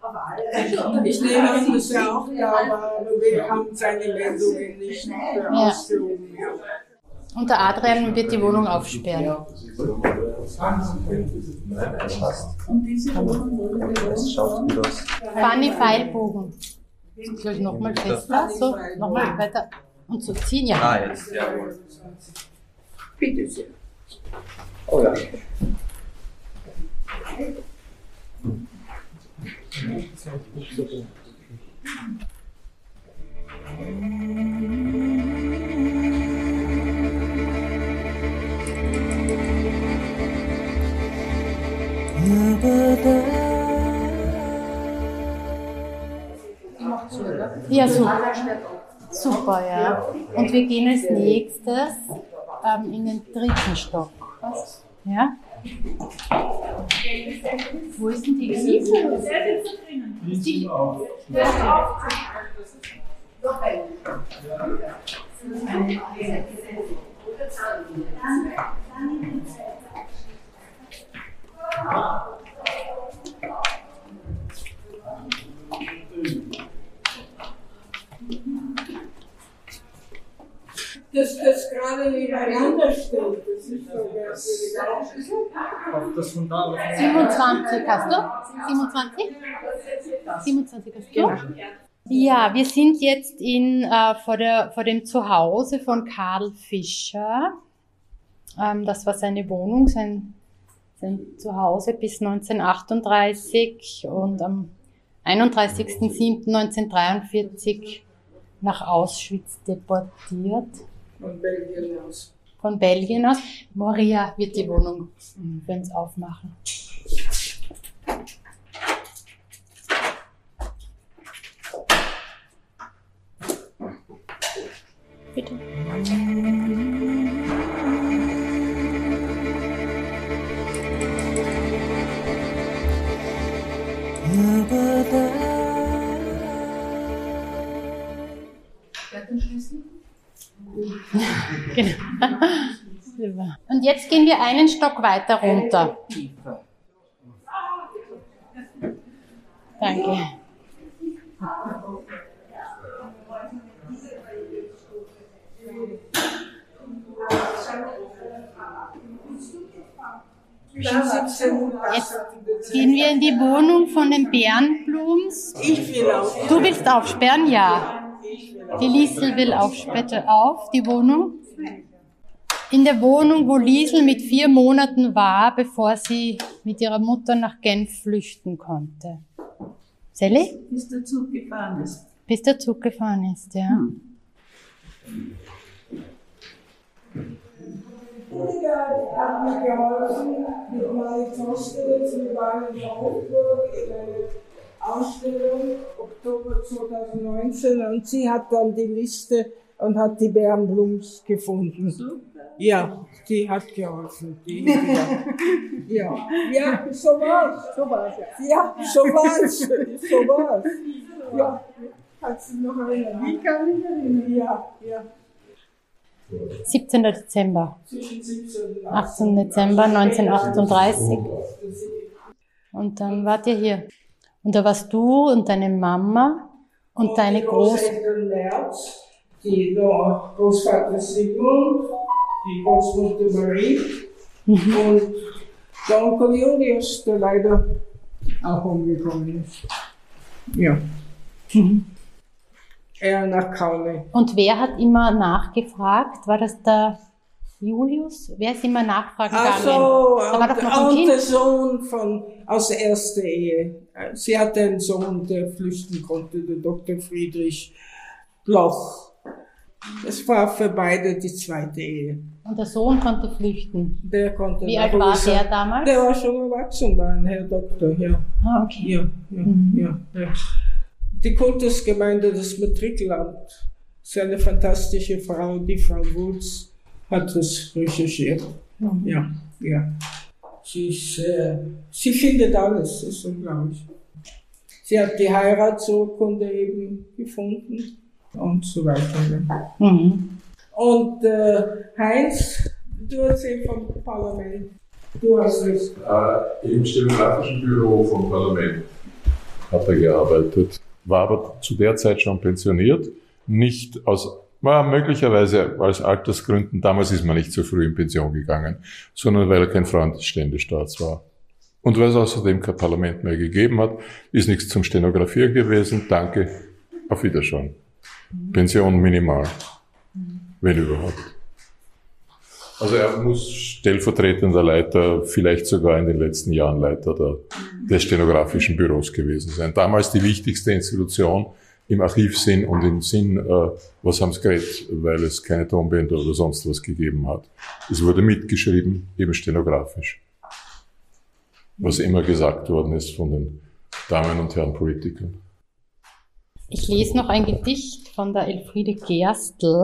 Ja. 0.02 1.02
Ich 1.04 1.21
nehme 1.21 1.50
an, 1.50 1.73
dass 1.73 1.90
er 1.90 2.16
auch 2.16 2.28
da 2.28 2.52
war, 2.52 3.00
aber 3.00 3.11
wir 3.21 3.49
haben 3.49 3.75
seine 3.75 4.14
Meldungen 4.14 4.78
nicht 4.78 5.11
ausgehoben. 5.50 6.37
Ja. 6.38 6.49
Und 7.37 7.49
der 7.49 7.61
Adrian 7.61 8.16
wird 8.16 8.33
die 8.33 8.42
Wohnung 8.42 8.66
aufsperren. 8.66 9.28
Aus. 9.28 9.69
Fanny 15.35 15.73
Feilbogen. 15.73 16.52
Soll 17.37 17.52
ich 17.52 17.61
nochmal 17.61 17.95
fester? 17.95 18.49
So, 18.50 18.76
nochmal 18.99 19.38
weiter. 19.38 19.69
Und 20.09 20.23
so 20.23 20.33
ziehen, 20.33 20.66
ja. 20.66 20.76
Ah, 20.80 21.07
jetzt, 21.07 21.30
jawohl. 21.33 21.78
Bitte 23.19 23.49
sehr. 23.49 23.66
Oh 24.87 25.02
ja. 25.02 25.14
Ja, 47.69 47.89
super. 47.89 48.19
Super, 49.11 49.67
ja. 49.67 50.03
Und 50.35 50.53
wir 50.53 50.67
gehen 50.67 50.89
als 50.89 51.11
nächstes 51.11 51.95
ähm, 52.65 52.93
in 52.93 53.05
den 53.07 53.33
dritten 53.33 53.77
Stock. 53.77 54.11
Ja? 55.05 55.33
Wo 57.99 58.09
ist 58.09 58.26
denn 58.26 58.38
die 58.38 58.55
Liesel? 58.55 59.23
Ist 60.31 60.47
die? 60.47 60.69
Dass 81.12 81.37
das 81.37 81.69
gerade 81.71 82.09
nebeneinander 82.11 82.90
steht, 82.93 83.47
das 83.47 83.64
ist 83.64 83.88
so 83.88 84.11
merkwürdig. 84.12 84.37
Das 86.17 86.33
von 86.33 86.49
da. 86.49 86.75
27 86.97 87.88
hast 87.88 88.12
du? 88.12 88.17
27? 88.69 89.37
27 90.45 90.95
hast 90.97 91.17
du? 91.17 91.29
Ja, 92.05 92.55
wir 92.55 92.64
sind 92.64 93.00
jetzt 93.00 93.40
in, 93.40 93.83
äh, 93.83 94.14
vor, 94.25 94.37
der, 94.37 94.71
vor 94.73 94.85
dem 94.85 95.05
Zuhause 95.05 95.81
von 95.81 96.05
Karl 96.05 96.52
Fischer. 96.52 97.55
Ähm, 98.61 98.85
das 98.85 99.05
war 99.07 99.14
seine 99.14 99.49
Wohnung, 99.49 99.88
sein, 99.88 100.35
sein 101.00 101.21
Zuhause 101.38 101.95
bis 101.95 102.21
1938 102.21 104.07
und 104.09 104.43
am 104.43 104.71
31.07.1943 105.25 108.02
nach 108.61 108.87
Auschwitz 108.87 109.59
deportiert. 109.67 110.69
Von 111.21 111.41
Belgien 111.41 111.99
aus. 111.99 112.33
Von 112.61 112.79
Belgien 112.79 113.27
aus. 113.27 113.39
Moria 113.75 114.35
wird 114.37 114.57
die 114.57 114.69
Wohnung 114.69 115.09
für 115.67 115.73
uns 115.73 115.91
aufmachen. 115.91 116.57
Jetzt 144.00 144.11
gehen 144.11 144.26
wir 144.26 144.40
einen 144.40 144.69
Stock 144.69 145.02
weiter 145.02 145.40
runter. 145.40 145.99
Danke. 149.80 150.19
Zwischen 160.73 161.02
17 161.02 161.50
und 161.50 161.75
Jetzt 161.95 162.73
gehen 162.73 162.92
wir 162.92 163.11
in 163.11 163.21
die 163.21 163.33
Wohnung 163.38 163.88
von 163.88 164.11
den 164.11 164.30
Bärenblums. 164.30 165.54
Ich 165.61 165.95
will 165.95 166.11
auch. 166.11 166.47
Du 166.47 166.62
willst 166.62 166.88
aufsperren? 166.88 167.50
Ja. 167.50 168.19
Die 168.80 168.87
Liesel 168.87 169.37
will 169.37 169.52
aufsperren 169.52 170.28
auf, 170.28 170.71
die 170.71 170.87
Wohnung. 170.87 171.40
In 172.73 172.85
der 172.85 173.00
Wohnung, 173.00 173.49
wo 173.49 173.57
Liesel 173.57 174.03
mit 174.05 174.23
vier 174.23 174.49
Monaten 174.49 175.12
war, 175.12 175.57
bevor 175.57 175.97
sie 175.97 176.39
mit 176.62 176.81
ihrer 176.81 177.00
Mutter 177.00 177.35
nach 177.35 177.61
Genf 177.61 178.03
flüchten 178.03 178.57
konnte. 178.59 179.19
Sally? 180.12 180.61
bis 180.71 180.89
der 180.89 181.05
Zug 181.05 181.33
gefahren 181.33 181.83
ist. 181.83 182.07
Bis 182.29 182.43
der 182.43 182.59
Zug 182.61 182.81
gefahren 182.81 183.25
ist, 183.33 183.53
ja. 183.55 183.77
Hildegard 188.31 189.17
hat 189.17 189.45
mir 189.45 189.67
geholfen 189.67 190.47
mit 190.73 190.95
meiner 190.95 191.33
Tochter. 191.33 191.83
Wir 191.89 192.35
waren 192.37 192.77
in 192.77 192.85
Augsburg 192.85 193.61
in 193.75 193.93
einer 193.93 194.29
Ausstellung, 194.79 195.61
Oktober 195.99 196.62
2019, 196.62 197.85
und 197.85 198.07
sie 198.07 198.31
hat 198.31 198.53
dann 198.53 198.77
die 198.77 198.87
Liste 198.87 199.53
und 199.79 199.97
hat 199.97 200.21
die 200.21 200.29
Bärenblums 200.29 201.25
gefunden. 201.27 201.91
Super. 201.91 202.29
Ja, 202.61 203.07
die 203.26 203.49
hat 203.49 203.75
geholfen. 203.75 204.38
Die, 204.47 204.67
ja. 205.88 206.14
ja, 206.52 206.87
so 206.90 207.09
war's. 207.09 207.75
So 207.75 207.88
war's, 207.88 208.14
ja. 208.19 208.47
Ja, 208.49 208.75
so 208.93 209.00
war's. 209.00 209.59
So 209.61 210.29
war's. 210.29 210.64
Ja, 211.35 211.64
kannst 212.21 212.52
du 212.52 212.57
noch 212.67 212.87
erinnern? 212.87 213.25
Ich 213.26 213.43
kann 213.43 213.64
mich 213.64 213.83
erinnern. 213.83 214.35
Ja, 214.35 214.64
ja. 214.87 215.02
17. 216.64 217.02
Dezember, 217.02 217.81
Zwischen 217.87 218.23
17 218.23 218.76
und 218.76 218.87
18. 218.87 219.37
Dezember 219.37 219.85
1938. 219.85 221.19
Und 222.73 223.00
dann 223.00 223.25
wart 223.25 223.47
ihr 223.47 223.57
hier. 223.57 223.88
Und 224.43 224.55
da 224.55 224.64
warst 224.64 224.93
du 224.93 225.31
und 225.31 225.49
deine 225.49 225.71
Mama 225.71 226.50
und 226.95 227.17
deine 227.17 227.43
Groß... 227.43 227.81
Großeltern 227.81 228.29
Merz, 228.29 229.02
die 229.43 229.75
Großvater 229.75 231.00
Sigmund, 231.00 231.88
die 232.47 232.62
Großmutter 232.64 233.38
Marie 233.40 233.78
und 234.47 235.02
der 235.88 236.04
Onkel 236.04 236.37
Julius, 236.37 237.04
der 237.04 237.18
leider 237.18 237.66
auch 238.42 238.64
umgekommen 238.64 239.44
ist. 239.44 239.66
Ja. 240.56 240.76
Er 243.00 243.26
nach 243.26 243.54
Kaule. 243.54 244.04
Und 244.12 244.37
wer 244.37 244.59
hat 244.59 244.78
immer 244.78 245.11
nachgefragt? 245.11 246.26
War 246.26 246.38
das 246.38 246.62
der 246.62 246.99
Julius? 247.61 248.32
Wer 248.37 248.52
ist 248.52 248.64
immer 248.64 248.82
nachfragen 248.82 249.35
Ach 249.37 249.59
gegangen? 249.59 249.80
so, 249.80 250.18
Da 250.18 250.40
war 250.40 250.49
doch 250.49 250.62
noch 250.62 250.70
ein 250.73 250.82
und, 250.85 250.88
und 250.90 250.97
Kind. 250.97 251.09
der 251.09 251.18
Sohn 251.20 251.82
von, 251.82 252.25
aus 252.47 252.68
der 252.68 252.85
ersten 252.87 253.20
Ehe. 253.23 253.75
Sie 254.14 254.38
hatte 254.38 254.61
einen 254.61 254.80
Sohn, 254.80 255.26
der 255.26 255.49
flüchten 255.50 256.02
konnte, 256.02 256.40
der 256.40 256.56
Dr. 256.56 256.99
Friedrich 257.00 257.75
Bloch. 258.44 259.10
Das 260.04 260.26
war 260.28 260.54
für 260.54 260.68
beide 260.68 261.18
die 261.18 261.32
zweite 261.34 261.80
Ehe. 261.80 262.18
Und 262.44 262.58
der 262.58 262.66
Sohn 262.66 263.00
konnte 263.00 263.30
flüchten. 263.30 263.99
Der 264.02 264.34
konnte 264.34 264.66
Wie 264.66 264.78
alt 264.78 264.92
war 264.92 265.18
der 265.25 265.44
damals? 265.44 265.88
Der 265.88 265.99
war 265.99 266.14
schon 266.14 266.37
erwachsen, 266.37 266.99
war 266.99 267.10
ein 267.10 267.25
Herr 267.25 267.44
Doktor, 267.44 267.92
ja. 267.99 268.22
Ah, 268.44 268.64
okay. 268.64 268.82
Ja, 268.87 269.08
ja, 269.30 269.44
ja, 269.75 270.00
ja. 270.20 270.32
Die 271.22 271.34
Kultusgemeinde 271.34 272.32
des 272.32 272.58
Matrikelamt, 272.58 273.68
seine 274.02 274.38
fantastische 274.38 275.18
Frau, 275.18 275.58
die 275.58 275.78
Frau 275.78 276.02
Wulz, 276.14 276.70
hat 277.10 277.34
das 277.34 277.72
recherchiert. 277.75 278.42
Ja, 279.04 279.30
ja. 279.60 279.92
Sie, 280.62 280.88
ist, 280.88 281.18
äh, 281.18 281.58
sie 281.90 282.12
findet 282.12 282.54
alles, 282.54 283.02
ist 283.02 283.25
unglaublich. 283.25 283.84
Sie 284.84 284.99
hat 284.99 285.18
die 285.18 285.30
Heiratsurkunde 285.30 286.50
eben 286.50 287.06
gefunden 287.16 288.00
und 288.34 288.64
so 288.64 288.84
weiter. 288.84 289.75
Mhm. 289.78 290.38
Und 290.72 291.25
äh, 291.25 291.62
Heinz, 291.99 292.70
du 293.08 293.16
erzählst 293.18 293.66
vom 293.66 294.02
Parlament. 294.02 294.70
Du 295.20 295.38
hast 295.38 295.62
es. 295.66 295.90
Äh, 295.90 296.72
Im 296.72 296.84
stenografischen 296.84 297.60
Büro 297.62 298.04
vom 298.04 298.30
Parlament 298.30 298.84
hat 299.70 299.88
er 299.88 299.96
gearbeitet, 299.96 300.80
war 301.04 301.28
aber 301.28 301.60
zu 301.60 301.75
der 301.75 301.96
Zeit 301.96 302.22
schon 302.22 302.40
pensioniert, 302.40 303.08
nicht 303.46 304.06
aus, 304.06 304.37
war 304.60 304.88
möglicherweise 304.88 305.76
aus 305.78 306.02
Altersgründen, 306.02 306.80
damals 306.80 307.12
ist 307.12 307.25
man 307.25 307.37
nicht 307.37 307.52
so 307.52 307.62
früh 307.62 307.87
in 307.87 307.94
Pension 307.94 308.32
gegangen, 308.32 308.76
sondern 309.14 309.49
weil 309.49 309.62
er 309.62 309.68
kein 309.68 309.87
Freund 309.87 310.16
des 310.16 310.25
Ständestaats 310.25 311.00
war. 311.00 311.25
Und 311.82 311.99
weil 311.99 312.08
es 312.08 312.16
außerdem 312.16 312.60
kein 312.60 312.76
Parlament 312.76 313.25
mehr 313.25 313.37
gegeben 313.37 313.80
hat, 313.80 313.99
ist 314.32 314.49
nichts 314.49 314.68
zum 314.68 314.84
Stenografieren 314.84 315.54
gewesen. 315.54 316.06
Danke, 316.08 316.50
auf 317.08 317.22
Wiederschauen. 317.22 317.75
Pension 318.52 318.96
minimal, 319.00 319.44
wenn 320.60 320.78
überhaupt. 320.78 321.34
Also 322.78 322.96
er 322.96 323.18
muss 323.18 323.50
stellvertretender 323.50 324.62
Leiter, 324.62 325.22
vielleicht 325.25 325.66
sogar 325.66 325.99
in 325.99 326.06
den 326.06 326.18
letzten 326.18 326.52
Jahren 326.52 326.80
Leiter 326.80 327.14
der, 327.14 327.37
des 327.90 328.04
stenografischen 328.04 328.76
Büros 328.76 329.12
gewesen 329.12 329.50
sein. 329.50 329.75
Damals 329.75 330.10
die 330.12 330.22
wichtigste 330.22 330.72
Institution 330.72 331.46
im 331.88 332.00
Archivsinn 332.00 332.64
und 332.64 332.82
im 332.82 333.02
Sinn, 333.02 333.37
äh, 333.37 333.70
was 334.02 334.20
haben's 334.22 334.40
geredet, 334.40 334.87
weil 334.90 335.22
es 335.25 335.42
keine 335.42 335.68
Tonbänder 335.68 336.16
oder 336.16 336.32
sonst 336.32 336.66
was 336.66 336.80
gegeben 336.80 337.28
hat. 337.28 337.50
Es 337.90 338.02
wurde 338.02 338.22
mitgeschrieben, 338.22 339.08
eben 339.18 339.34
stenografisch. 339.34 340.22
Was 341.76 341.99
immer 341.99 342.22
gesagt 342.22 342.70
worden 342.70 342.94
ist 342.94 343.14
von 343.14 343.30
den 343.30 343.60
Damen 344.08 344.40
und 344.40 344.54
Herren 344.56 344.72
Politikern. 344.72 345.34
Ich 346.73 346.87
lese 346.87 347.17
noch 347.17 347.29
ein 347.29 347.47
Gedicht 347.47 348.09
von 348.11 348.33
der 348.33 348.47
Elfriede 348.47 348.95
Gerstl. 348.95 349.83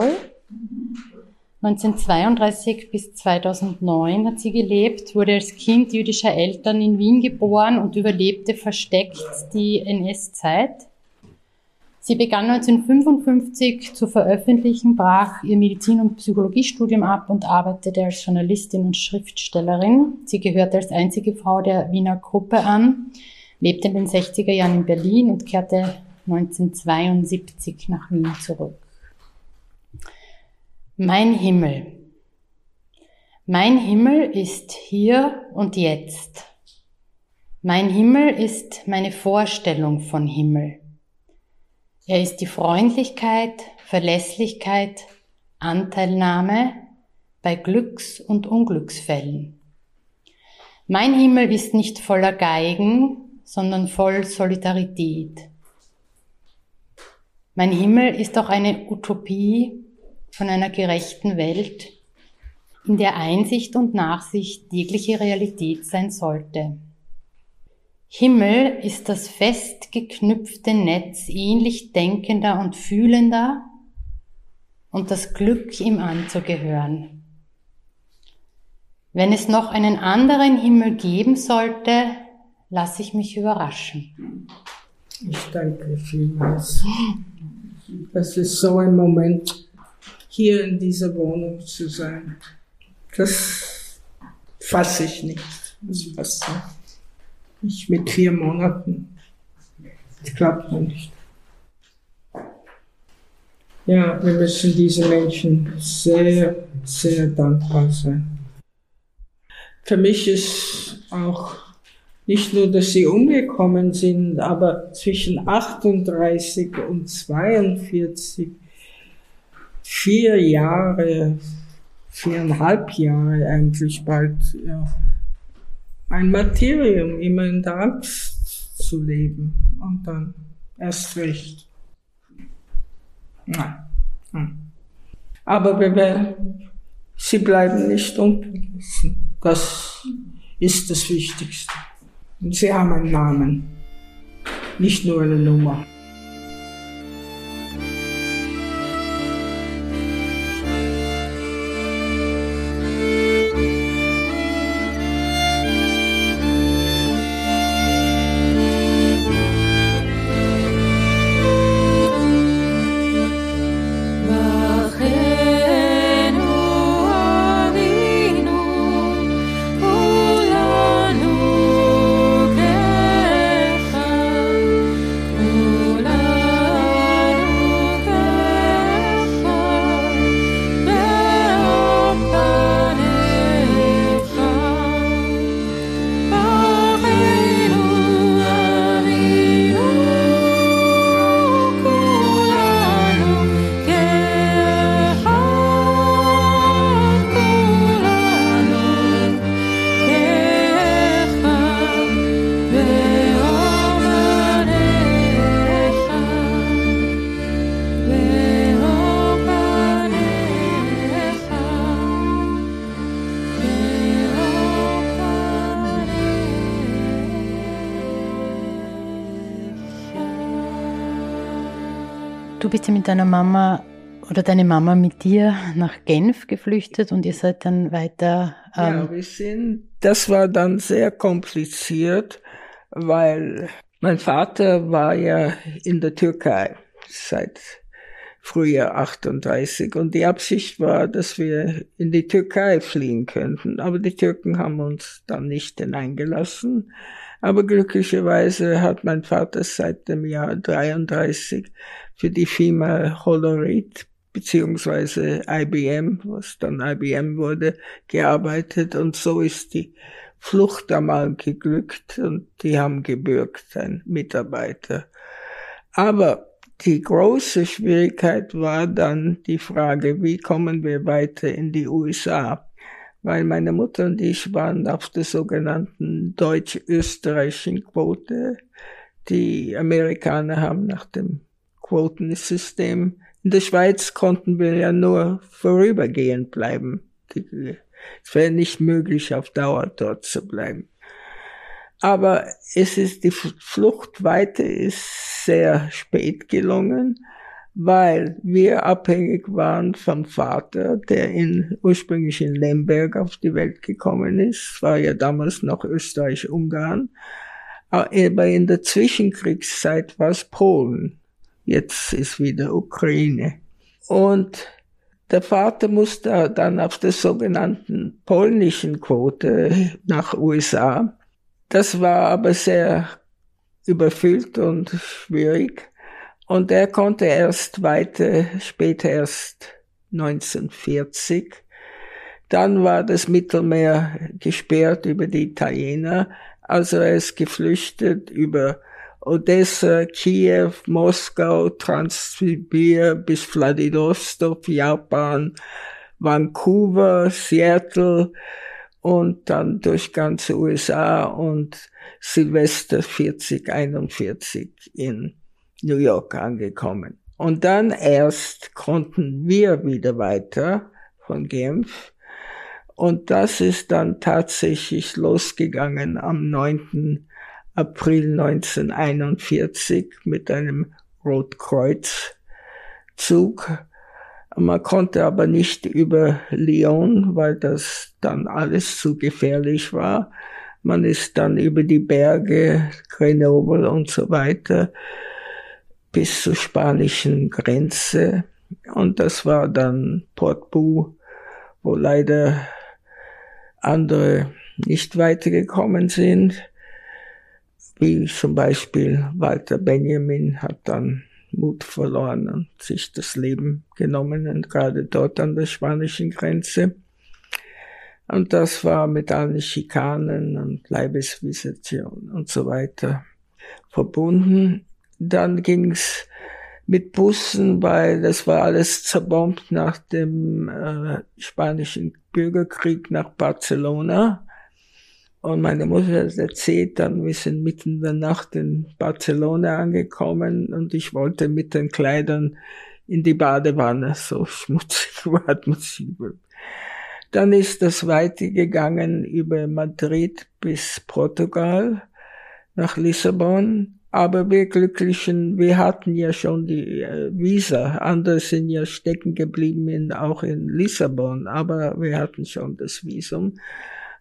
1932 1.61 2.93
bis 2.93 3.13
2009 3.13 4.25
hat 4.25 4.39
sie 4.39 4.53
gelebt, 4.53 5.17
wurde 5.17 5.33
als 5.33 5.57
Kind 5.57 5.93
jüdischer 5.93 6.33
Eltern 6.33 6.81
in 6.81 6.97
Wien 6.97 7.21
geboren 7.21 7.79
und 7.79 7.97
überlebte 7.97 8.55
versteckt 8.55 9.19
die 9.53 9.81
NS-Zeit. 9.81 10.87
Sie 11.99 12.15
begann 12.15 12.49
1955 12.51 13.95
zu 13.95 14.07
veröffentlichen, 14.07 14.95
brach 14.95 15.43
ihr 15.43 15.57
Medizin- 15.57 16.01
und 16.01 16.19
Psychologiestudium 16.19 17.03
ab 17.03 17.29
und 17.29 17.45
arbeitete 17.45 18.05
als 18.05 18.25
Journalistin 18.25 18.87
und 18.87 18.97
Schriftstellerin. 18.97 20.19
Sie 20.25 20.39
gehörte 20.39 20.77
als 20.77 20.93
einzige 20.93 21.35
Frau 21.35 21.63
der 21.63 21.91
Wiener 21.91 22.15
Gruppe 22.15 22.59
an, 22.59 23.11
lebte 23.59 23.89
in 23.89 23.95
den 23.95 24.07
60er 24.07 24.53
Jahren 24.53 24.77
in 24.77 24.87
Berlin 24.87 25.31
und 25.31 25.47
kehrte 25.47 25.97
1972 26.27 27.89
nach 27.89 28.11
Wien 28.11 28.35
zurück. 28.41 28.79
Mein 30.97 31.35
Himmel. 31.35 31.93
Mein 33.47 33.79
Himmel 33.79 34.31
ist 34.31 34.73
hier 34.73 35.43
und 35.55 35.77
jetzt. 35.77 36.45
Mein 37.63 37.89
Himmel 37.91 38.31
ist 38.31 38.87
meine 38.87 39.13
Vorstellung 39.13 40.01
von 40.01 40.27
Himmel. 40.27 40.81
Er 42.07 42.23
ist 42.23 42.37
die 42.37 42.47
Freundlichkeit, 42.47 43.63
Verlässlichkeit, 43.85 45.03
Anteilnahme 45.59 46.75
bei 47.43 47.57
Glücks- 47.57 48.21
und 48.21 48.47
Unglücksfällen. 48.47 49.61
Mein 50.89 51.15
Himmel 51.15 51.53
ist 51.53 51.75
nicht 51.75 51.99
voller 51.99 52.33
Geigen, 52.33 53.41
sondern 53.43 53.89
voll 53.89 54.25
Solidarität. 54.25 55.49
Mein 57.59 57.73
Himmel 57.73 58.15
ist 58.15 58.37
auch 58.37 58.51
eine 58.51 58.87
Utopie 58.91 59.83
von 60.31 60.51
einer 60.51 60.69
gerechten 60.69 61.39
Welt, 61.39 61.91
in 62.85 62.99
der 62.99 63.17
Einsicht 63.17 63.77
und 63.77 63.95
Nachsicht 63.95 64.71
jegliche 64.75 65.19
Realität 65.19 65.87
sein 65.87 66.11
sollte. 66.11 66.77
Himmel 68.09 68.79
ist 68.83 69.09
das 69.09 69.29
fest 69.29 69.91
geknüpfte 69.91 70.75
Netz 70.75 71.31
ähnlich 71.31 71.93
denkender 71.95 72.61
und 72.61 72.77
fühlender 72.77 73.65
und 74.91 75.11
das 75.11 75.33
Glück, 75.33 75.81
ihm 75.81 75.99
anzugehören. 75.99 77.25
Wenn 79.15 79.33
es 79.33 79.49
noch 79.49 79.71
einen 79.71 79.97
anderen 79.99 80.61
Himmel 80.61 80.97
geben 80.97 81.37
sollte, 81.37 82.05
lasse 82.69 83.01
ich 83.01 83.15
mich 83.15 83.39
überraschen. 83.39 84.47
Ich 85.21 85.39
danke 85.53 85.97
vielmals. 85.97 86.85
Das 88.13 88.37
ist 88.37 88.61
so 88.61 88.79
ein 88.79 88.95
Moment, 88.95 89.69
hier 90.29 90.65
in 90.65 90.79
dieser 90.79 91.15
Wohnung 91.15 91.61
zu 91.61 91.89
sein. 91.89 92.37
Das 93.17 94.01
fasse 94.61 95.05
ich 95.05 95.23
nicht. 95.23 95.77
Das 95.81 96.03
fasse 96.15 96.63
ich 97.63 97.89
mit 97.89 98.11
vier 98.11 98.33
Monaten. 98.33 99.17
Das 100.23 100.35
klappt 100.35 100.71
mir 100.73 100.81
nicht. 100.81 101.13
Ja, 103.87 104.23
wir 104.23 104.35
müssen 104.35 104.75
diesen 104.75 105.09
Menschen 105.09 105.73
sehr, 105.79 106.57
sehr 106.85 107.29
dankbar 107.29 107.91
sein. 107.91 108.39
Für 109.85 109.97
mich 109.97 110.27
ist 110.27 110.99
auch 111.11 111.66
nicht 112.27 112.53
nur, 112.53 112.71
dass 112.71 112.93
sie 112.93 113.07
umgekommen 113.07 113.93
sind, 113.93 114.41
aber 114.41 114.93
zwischen 114.93 115.47
38 115.49 116.77
und 116.89 117.09
42, 117.09 118.51
vier 119.83 120.43
Jahre, 120.43 121.39
viereinhalb 122.09 122.91
Jahre 122.93 123.47
eigentlich 123.47 124.05
bald, 124.05 124.37
ja, 124.67 124.93
ein 126.09 126.31
Martyrium, 126.31 127.21
immer 127.21 127.45
in 127.45 127.63
der 127.63 127.77
Angst 127.79 128.77
zu 128.79 129.03
leben 129.03 129.55
und 129.81 130.03
dann 130.05 130.35
erst 130.79 131.17
recht. 131.17 131.69
Nein. 133.47 133.75
Hm. 134.33 134.59
Aber 135.45 135.79
wir 135.79 136.37
sie 137.17 137.39
bleiben 137.39 137.89
nicht 137.89 138.19
unvergessen. 138.19 139.17
Das 139.41 140.05
ist 140.59 140.91
das 140.91 141.09
Wichtigste. 141.09 141.73
Und 142.41 142.55
sie 142.55 142.73
haben 142.73 142.93
einen 142.93 143.11
Namen, 143.11 143.65
nicht 144.79 145.05
nur 145.05 145.23
eine 145.23 145.37
Nummer. 145.37 145.85
Du 222.67 222.71
bist 222.71 222.89
ja 222.89 222.93
mit 222.93 223.07
deiner 223.07 223.25
Mama 223.25 223.85
oder 224.29 224.43
deine 224.43 224.65
Mama 224.65 224.97
mit 224.97 225.23
dir 225.23 225.55
nach 225.77 226.05
Genf 226.05 226.49
geflüchtet 226.49 227.13
und 227.13 227.25
ihr 227.25 227.33
seid 227.33 227.65
dann 227.65 227.93
weiter. 227.93 228.57
Ähm 228.77 228.95
ja, 228.97 229.11
wir 229.13 229.23
sind, 229.23 229.85
das 230.01 230.29
war 230.29 230.49
dann 230.49 230.81
sehr 230.81 231.13
kompliziert, 231.13 232.43
weil 232.91 233.69
mein 234.01 234.19
Vater 234.19 234.91
war 234.91 235.15
ja 235.15 235.53
in 235.85 236.01
der 236.01 236.17
Türkei 236.17 236.75
seit 237.09 237.61
Frühjahr 238.41 238.97
38 238.97 239.95
und 239.95 240.13
die 240.13 240.27
Absicht 240.27 240.81
war, 240.81 241.07
dass 241.07 241.39
wir 241.39 241.85
in 241.99 242.11
die 242.11 242.27
Türkei 242.27 242.81
fliehen 242.81 243.27
könnten, 243.27 243.79
aber 243.79 244.01
die 244.01 244.17
Türken 244.17 244.59
haben 244.59 244.81
uns 244.81 245.23
dann 245.29 245.47
nicht 245.47 245.79
hineingelassen. 245.79 246.93
Aber 247.43 247.65
glücklicherweise 247.65 248.81
hat 248.81 249.05
mein 249.05 249.23
Vater 249.23 249.63
seit 249.63 250.09
dem 250.09 250.25
Jahr 250.25 250.57
33 250.57 251.71
für 252.17 252.31
die 252.31 252.47
Firma 252.47 253.25
Holorit 253.25 254.07
beziehungsweise 254.33 255.43
IBM, 255.49 256.21
was 256.25 256.59
dann 256.59 256.81
IBM 256.81 257.37
wurde, 257.37 257.79
gearbeitet 258.09 258.95
und 258.95 259.17
so 259.17 259.41
ist 259.41 259.73
die 259.73 259.95
Flucht 260.39 260.93
einmal 260.93 261.35
geglückt 261.35 262.19
und 262.19 262.49
die 262.63 262.79
haben 262.79 263.03
gebürgt, 263.03 263.77
ein 263.77 264.03
Mitarbeiter. 264.05 265.07
Aber 265.93 266.47
die 266.83 267.01
große 267.01 267.65
Schwierigkeit 267.65 268.55
war 268.55 268.87
dann 268.87 269.43
die 269.47 269.59
Frage, 269.59 270.23
wie 270.23 270.37
kommen 270.37 270.85
wir 270.85 271.07
weiter 271.07 271.49
in 271.49 271.73
die 271.73 271.89
USA? 271.89 272.69
Weil 273.23 273.45
meine 273.45 273.73
Mutter 273.73 274.05
und 274.05 274.21
ich 274.21 274.53
waren 274.53 274.87
auf 274.87 275.09
der 275.09 275.25
sogenannten 275.25 276.35
deutsch-österreichischen 276.37 277.83
Quote. 277.83 278.59
Die 279.31 279.75
Amerikaner 279.77 280.61
haben 280.61 280.87
nach 280.87 281.07
dem 281.07 281.46
Quotensystem 281.89 283.21
in 283.47 283.51
der 283.51 283.61
Schweiz 283.61 284.13
konnten 284.13 284.59
wir 284.59 284.75
ja 284.75 284.91
nur 284.91 285.41
vorübergehend 285.49 286.51
bleiben. 286.51 287.13
Es 287.33 288.35
wäre 288.35 288.51
nicht 288.51 288.81
möglich, 288.81 289.35
auf 289.37 289.51
Dauer 289.51 289.87
dort 289.87 290.25
zu 290.25 290.45
bleiben. 290.49 290.89
Aber 292.01 292.47
es 292.75 292.99
ist, 292.99 293.23
die 293.23 293.31
Flucht 293.31 294.25
weiter 294.25 294.65
ist 294.65 295.45
sehr 295.45 295.89
spät 295.93 296.49
gelungen, 296.49 297.25
weil 297.75 298.37
wir 298.43 298.85
abhängig 298.85 299.45
waren 299.47 299.95
vom 299.95 300.25
Vater, 300.25 300.97
der 300.97 301.31
in, 301.31 301.79
ursprünglich 301.83 302.41
in 302.41 302.57
Lemberg 302.57 303.15
auf 303.15 303.37
die 303.37 303.55
Welt 303.55 303.81
gekommen 303.83 304.41
ist. 304.41 304.79
war 304.81 304.99
ja 304.99 305.15
damals 305.15 305.63
noch 305.63 305.85
Österreich-Ungarn. 305.85 307.11
Aber 307.91 308.47
in 308.47 308.67
der 308.67 308.83
Zwischenkriegszeit 308.83 310.19
war 310.19 310.31
es 310.31 310.43
Polen. 310.43 311.21
Jetzt 311.67 312.13
ist 312.13 312.41
wieder 312.41 312.73
Ukraine. 312.73 313.61
Und 314.07 314.69
der 315.33 315.43
Vater 315.43 315.89
musste 315.89 316.49
dann 316.49 316.79
auf 316.79 316.99
der 316.99 317.11
sogenannten 317.11 318.23
polnischen 318.25 319.01
Quote 319.01 319.99
nach 320.07 320.35
USA. 320.35 321.19
Das 321.69 322.01
war 322.01 322.29
aber 322.29 322.55
sehr 322.55 323.09
überfüllt 323.85 324.59
und 324.59 324.91
schwierig. 324.91 325.91
Und 326.47 326.71
er 326.71 326.87
konnte 326.87 327.25
erst 327.25 327.83
weiter, 327.83 328.45
später 328.61 329.09
erst 329.09 329.75
1940. 330.13 331.53
Dann 332.49 332.85
war 332.85 333.03
das 333.03 333.27
Mittelmeer 333.27 334.31
gesperrt 334.39 335.05
über 335.05 335.27
die 335.27 335.51
Italiener. 335.51 336.31
Also 336.63 336.99
er 336.99 337.17
ist 337.17 337.35
geflüchtet 337.35 338.31
über 338.31 338.81
Odessa, 339.27 340.07
Kiew, 340.07 340.73
Moskau, 340.87 341.69
Transsibir 341.71 343.17
bis 343.17 343.45
Vladivostok, 343.45 344.69
Japan, 344.69 345.53
Vancouver, 346.21 347.29
Seattle 347.31 348.33
und 349.01 349.51
dann 349.51 349.81
durch 349.81 350.13
ganze 350.13 350.57
USA 350.57 351.25
und 351.25 351.91
Silvester 352.21 353.03
40, 353.03 353.69
41 353.69 354.93
in 354.95 355.35
New 355.83 355.97
York 355.97 356.37
angekommen. 356.37 357.19
Und 357.37 357.65
dann 357.65 357.91
erst 357.91 358.75
konnten 358.75 359.47
wir 359.49 359.85
wieder 359.85 360.19
weiter 360.19 360.93
von 361.27 361.49
Genf. 361.49 362.13
Und 362.95 363.31
das 363.31 363.61
ist 363.61 363.91
dann 363.91 364.21
tatsächlich 364.21 365.17
losgegangen 365.17 366.17
am 366.17 366.49
9. 366.49 367.27
April 367.77 368.41
1941 368.41 370.09
mit 370.25 370.51
einem 370.51 370.95
Rotkreuz-Zug. 371.25 373.79
Man 374.57 374.83
konnte 374.83 375.25
aber 375.25 375.47
nicht 375.47 375.85
über 375.85 376.41
Lyon, 376.49 377.37
weil 377.37 377.57
das 377.57 378.15
dann 378.23 378.47
alles 378.47 378.97
zu 378.97 379.19
gefährlich 379.19 379.93
war. 379.93 380.31
Man 380.83 381.05
ist 381.05 381.37
dann 381.37 381.59
über 381.59 381.83
die 381.83 381.99
Berge, 381.99 382.91
Grenoble 383.11 383.91
und 383.91 384.11
so 384.11 384.31
weiter 384.31 384.91
bis 386.13 386.45
zur 386.45 386.55
spanischen 386.55 387.51
Grenze. 387.51 388.45
Und 388.95 389.21
das 389.21 389.45
war 389.45 389.69
dann 389.69 390.25
Portbou, 390.35 391.15
wo 391.83 391.95
leider 391.95 392.67
andere 393.83 394.51
nicht 394.79 395.19
weitergekommen 395.19 396.09
sind 396.09 396.71
wie 397.99 398.27
zum 398.27 398.55
Beispiel 398.55 399.29
Walter 399.35 399.79
Benjamin 399.79 400.61
hat 400.61 400.81
dann 400.85 401.25
Mut 401.53 401.85
verloren 401.85 402.49
und 402.49 402.69
sich 402.79 403.13
das 403.13 403.37
Leben 403.37 403.85
genommen 403.97 404.49
und 404.49 404.69
gerade 404.69 405.05
dort 405.05 405.41
an 405.41 405.55
der 405.55 405.67
spanischen 405.67 406.31
Grenze. 406.31 406.97
Und 408.29 408.53
das 408.53 408.85
war 408.85 409.07
mit 409.07 409.31
allen 409.31 409.61
Schikanen 409.61 410.59
und 410.59 410.89
Leibesvisitation 410.91 412.31
und 412.35 412.49
so 412.49 412.67
weiter 412.67 413.25
verbunden. 413.89 414.87
Dann 415.19 415.63
ging's 415.63 416.27
mit 416.87 417.13
Bussen, 417.13 417.83
weil 417.83 418.21
das 418.21 418.47
war 418.47 418.63
alles 418.63 419.05
zerbombt 419.05 419.71
nach 419.71 419.99
dem 419.99 420.69
äh, 420.69 421.23
spanischen 421.37 422.17
Bürgerkrieg 422.33 423.11
nach 423.11 423.31
Barcelona. 423.31 424.46
Und 425.47 425.61
meine 425.61 425.87
Mutter 425.87 426.25
hat 426.25 426.39
erzählt, 426.39 426.99
dann 426.99 427.25
wir 427.25 427.33
sind 427.33 427.63
mitten 427.63 427.99
in 427.99 428.01
der 428.01 428.15
Nacht 428.15 428.57
in 428.57 428.87
Barcelona 428.99 429.77
angekommen 429.77 430.75
und 430.75 430.93
ich 430.93 431.15
wollte 431.15 431.49
mit 431.49 431.73
den 431.73 431.89
Kleidern 431.89 432.57
in 433.07 433.23
die 433.23 433.35
Badewanne, 433.35 434.15
so 434.17 434.45
schmutzig 434.45 435.25
war 435.25 435.49
Atmosphäre. 435.49 436.35
Dann 437.31 437.53
ist 437.53 437.81
das 437.81 438.09
weitergegangen 438.09 439.25
über 439.25 439.69
Madrid 439.69 440.49
bis 440.61 441.01
Portugal 441.07 442.03
nach 442.75 442.97
Lissabon. 442.97 444.01
Aber 444.11 444.51
wir 444.51 444.67
Glücklichen, 444.67 445.59
wir 445.59 445.79
hatten 445.79 446.17
ja 446.17 446.33
schon 446.33 446.67
die 446.67 447.03
äh, 447.03 447.31
Visa. 447.33 447.99
Andere 447.99 448.41
sind 448.41 448.69
ja 448.69 448.85
stecken 448.85 449.37
geblieben, 449.37 449.87
in, 449.89 450.13
auch 450.13 450.43
in 450.43 450.69
Lissabon. 450.69 451.47
Aber 451.47 452.01
wir 452.01 452.19
hatten 452.19 452.47
schon 452.47 452.77
das 452.77 453.05
Visum 453.05 453.55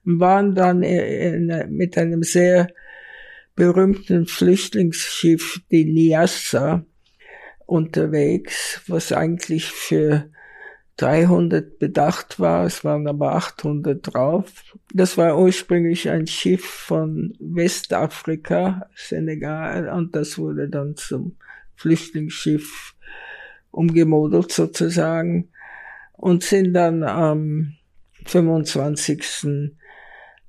waren 0.06 0.56
dann 0.56 0.84
in, 0.84 1.52
mit 1.70 1.98
einem 1.98 2.24
sehr 2.24 2.68
berühmten 3.56 4.28
Flüchtlingsschiff, 4.28 5.62
die 5.72 5.86
Niassa, 5.86 6.86
unterwegs, 7.66 8.82
was 8.88 9.12
eigentlich 9.12 9.72
für 9.72 10.30
300 10.98 11.78
bedacht 11.80 12.40
war, 12.40 12.66
es 12.66 12.86
waren 12.86 13.08
aber 13.08 13.34
800 13.34 14.14
drauf. 14.14 14.64
Das 14.94 15.18
war 15.18 15.38
ursprünglich 15.38 16.10
ein 16.10 16.28
Schiff 16.28 16.64
von 16.64 17.34
Westafrika, 17.40 18.88
Senegal, 18.96 19.90
und 19.90 20.16
das 20.16 20.38
wurde 20.38 20.70
dann 20.70 20.96
zum 20.96 21.36
Flüchtlingsschiff 21.76 22.96
umgemodelt 23.72 24.54
sozusagen 24.54 25.50
und 26.14 26.44
sind 26.44 26.74
dann 26.74 27.04
am 27.04 27.74
25. 28.26 29.74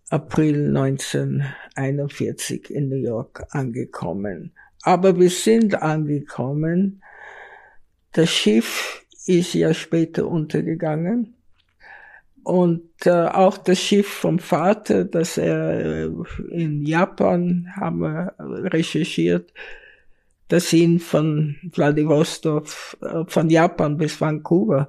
April 0.09 0.77
1941 0.77 2.71
in 2.71 2.89
New 2.89 2.97
York 2.97 3.45
angekommen. 3.51 4.53
Aber 4.83 5.19
wir 5.19 5.31
sind 5.31 5.83
angekommen. 5.83 7.03
Das 8.13 8.31
Schiff 8.31 9.05
ist 9.27 9.55
ja 9.55 9.75
später 9.75 10.29
untergegangen. 10.29 11.35
Und 12.45 12.89
äh, 13.05 13.11
auch 13.11 13.59
das 13.59 13.81
Schiff 13.81 14.07
vom 14.07 14.39
Vater, 14.39 15.05
das 15.05 15.37
er 15.37 16.05
äh, 16.05 16.11
in 16.51 16.87
Japan 16.87 17.67
haben 17.75 17.99
wir 17.99 18.35
recherchiert, 18.39 19.53
das 20.47 20.73
ihn 20.73 21.01
von 21.01 21.57
Vladivostok, 21.73 22.69
äh, 23.03 23.25
von 23.27 23.51
Japan 23.51 23.97
bis 23.97 24.21
Vancouver 24.21 24.89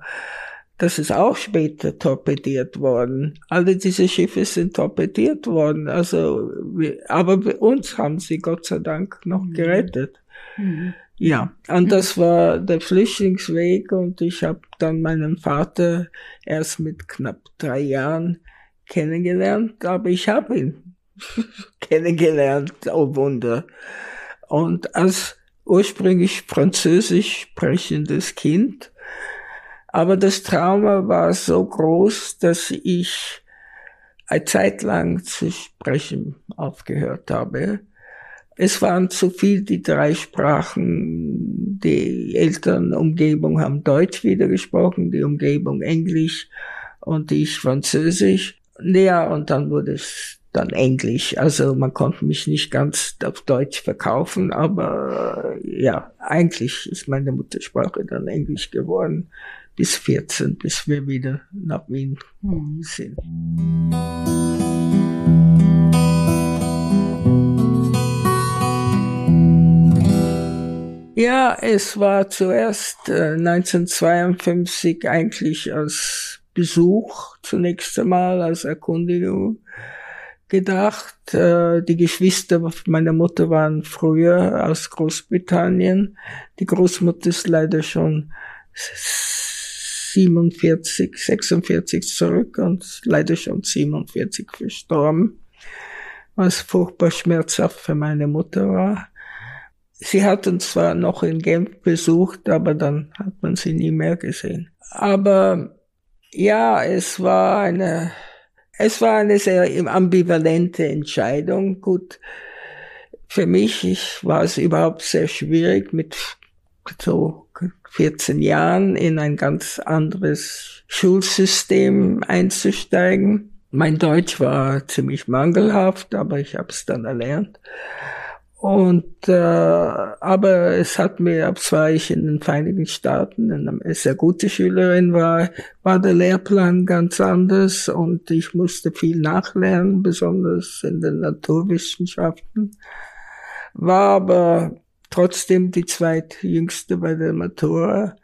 das 0.78 1.00
ist 1.00 1.12
auch 1.12 1.36
später 1.36 1.98
torpediert 1.98 2.80
worden. 2.80 3.40
Alle 3.50 3.78
diese 3.78 4.08
Schiffe 4.08 4.46
sind 4.46 4.76
torpediert 4.76 5.48
worden. 5.48 5.88
Also, 5.88 6.52
wir, 6.64 7.00
aber 7.10 7.38
bei 7.38 7.56
uns 7.56 7.98
haben 7.98 8.20
sie 8.20 8.38
Gott 8.38 8.66
sei 8.66 8.80
Dank 8.80 9.26
noch 9.26 9.44
mhm. 9.44 9.54
gerettet. 9.54 10.22
Mhm. 10.58 10.94
Ja, 11.20 11.52
und 11.68 11.92
das 11.92 12.18
war 12.20 12.60
der 12.60 12.80
Flüchtlingsweg 12.80 13.92
und 13.92 14.22
ich 14.22 14.44
habe 14.44 14.62
dann 14.78 15.02
meinen 15.02 15.38
Vater 15.38 16.10
erst 16.46 16.80
mit 16.80 17.08
knapp 17.08 17.42
drei 17.58 17.80
Jahren 17.80 18.40
kennengelernt, 18.88 19.84
aber 19.84 20.10
ich 20.10 20.30
habe 20.30 20.58
ihn 20.58 20.96
kennengelernt, 21.82 22.74
oh 22.92 23.16
Wunder. 23.16 23.66
Und 24.48 24.96
als 24.96 25.38
ursprünglich 25.66 26.44
französisch 26.44 27.42
sprechendes 27.42 28.36
Kind, 28.36 28.92
aber 29.88 30.18
das 30.18 30.44
Trauma 30.44 31.08
war 31.08 31.34
so 31.34 31.66
groß, 31.66 32.40
dass 32.40 32.72
ich 32.72 33.42
eine 34.28 34.46
Zeit 34.46 34.84
lang 34.84 35.24
zu 35.24 35.52
sprechen 35.52 36.36
aufgehört 36.56 37.32
habe. 37.32 37.80
Es 38.58 38.82
waren 38.82 39.10
zu 39.10 39.30
viel 39.30 39.62
die 39.62 39.82
drei 39.82 40.14
Sprachen. 40.14 41.80
Die 41.80 42.36
Eltern 42.36 42.94
Umgebung 42.94 43.62
haben 43.62 43.84
Deutsch 43.84 44.24
wieder 44.24 44.48
gesprochen, 44.48 45.12
die 45.12 45.24
Umgebung 45.24 45.82
Englisch 45.82 46.50
und 47.00 47.32
ich 47.32 47.58
Französisch. 47.58 48.60
Ja, 48.84 49.28
und 49.32 49.50
dann 49.50 49.70
wurde 49.70 49.94
es 49.94 50.40
dann 50.54 50.70
Englisch. 50.72 51.38
Also 51.38 51.76
man 51.76 51.94
konnte 51.94 52.26
mich 52.26 52.48
nicht 52.48 52.72
ganz 52.72 53.16
auf 53.24 53.42
Deutsch 53.42 53.82
verkaufen, 53.82 54.52
aber 54.52 55.56
ja, 55.64 56.12
eigentlich 56.20 56.90
ist 56.92 57.08
meine 57.08 57.32
Muttersprache 57.32 58.04
dann 58.06 58.28
Englisch 58.28 58.72
geworden 58.72 59.30
bis 59.78 59.96
14, 59.96 60.58
bis 60.58 60.88
wir 60.88 61.08
wieder 61.08 61.42
nach 61.54 61.88
Wien 61.88 62.18
mhm. 62.42 62.82
sind. 62.82 63.18
Ja, 71.16 71.58
es 71.62 71.98
war 72.00 72.30
zuerst 72.30 73.08
äh, 73.10 73.34
1952 73.34 75.08
eigentlich 75.08 75.74
als 75.74 76.42
Besuch 76.54 77.38
zunächst 77.44 77.98
einmal, 78.00 78.42
als 78.42 78.66
Erkundigung 78.66 79.60
gedacht. 80.48 81.34
Äh, 81.34 81.84
die 81.84 81.98
Geschwister 81.98 82.62
meiner 82.88 83.14
Mutter 83.14 83.50
waren 83.50 83.84
früher 83.84 84.66
aus 84.66 84.90
Großbritannien. 84.90 86.18
Die 86.60 86.66
Großmutter 86.66 87.30
ist 87.30 87.48
leider 87.48 87.84
schon 87.84 88.32
47, 90.14 91.16
46 91.18 92.08
zurück 92.08 92.58
und 92.58 93.02
leider 93.04 93.36
schon 93.36 93.64
47 93.64 94.48
verstorben, 94.52 95.40
was 96.36 96.62
furchtbar 96.62 97.12
schmerzhaft 97.12 97.80
für 97.80 97.96
meine 97.96 98.28
Mutter 98.28 98.70
war. 98.70 99.10
Sie 99.94 100.24
hat 100.24 100.46
uns 100.46 100.72
zwar 100.72 100.94
noch 100.94 101.24
in 101.24 101.40
Genf 101.40 101.82
besucht, 101.82 102.50
aber 102.50 102.76
dann 102.76 103.12
hat 103.18 103.34
man 103.42 103.56
sie 103.56 103.74
nie 103.74 103.92
mehr 103.92 104.16
gesehen. 104.16 104.70
Aber 104.92 105.76
ja, 106.32 106.84
es 106.84 107.20
war 107.20 107.62
eine, 107.62 108.12
es 108.78 109.02
war 109.02 109.18
eine 109.18 109.40
sehr 109.40 109.66
ambivalente 109.88 110.88
Entscheidung. 110.88 111.82
Gut, 111.82 112.20
für 113.28 113.48
mich 113.48 113.84
ich, 113.84 114.24
war 114.24 114.44
es 114.44 114.58
überhaupt 114.58 115.02
sehr 115.02 115.28
schwierig, 115.28 115.94
mit 115.94 116.16
so 117.02 117.47
14 117.92 118.40
Jahren 118.40 118.96
in 118.96 119.20
ein 119.20 119.36
ganz 119.36 119.80
anderes 119.80 120.84
Schulsystem 120.88 122.24
einzusteigen. 122.28 123.62
Mein 123.72 123.98
Deutsch 123.98 124.40
war 124.40 124.88
ziemlich 124.88 125.28
mangelhaft, 125.28 126.16
aber 126.16 126.40
ich 126.40 126.56
habe 126.56 126.70
es 126.70 126.86
dann 126.86 127.06
erlernt. 127.06 127.60
Und 128.60 129.30
äh, 129.30 129.34
aber 129.34 130.78
es 130.78 130.98
hat 130.98 131.20
mir, 131.20 131.54
zwar 131.56 131.92
ich 131.92 132.10
in 132.10 132.26
den 132.26 132.42
Vereinigten 132.42 132.88
Staaten 132.88 133.52
eine 133.52 133.94
sehr 133.94 134.16
gute 134.16 134.50
Schülerin 134.50 135.14
war, 135.14 135.52
war 135.84 136.00
der 136.00 136.16
Lehrplan 136.16 136.88
ganz 136.88 137.22
anders 137.22 137.88
und 137.88 138.32
ich 138.32 138.56
musste 138.56 138.92
viel 138.92 139.20
nachlernen, 139.20 140.02
besonders 140.02 140.82
in 140.84 141.02
den 141.02 141.20
Naturwissenschaften. 141.20 142.76
War 143.76 144.16
aber 144.16 144.76
trotzdem 145.10 145.72
die 145.72 145.86
zweitjüngste 145.86 146.98
bei 146.98 147.16
der 147.16 147.34
Matura. 147.34 148.16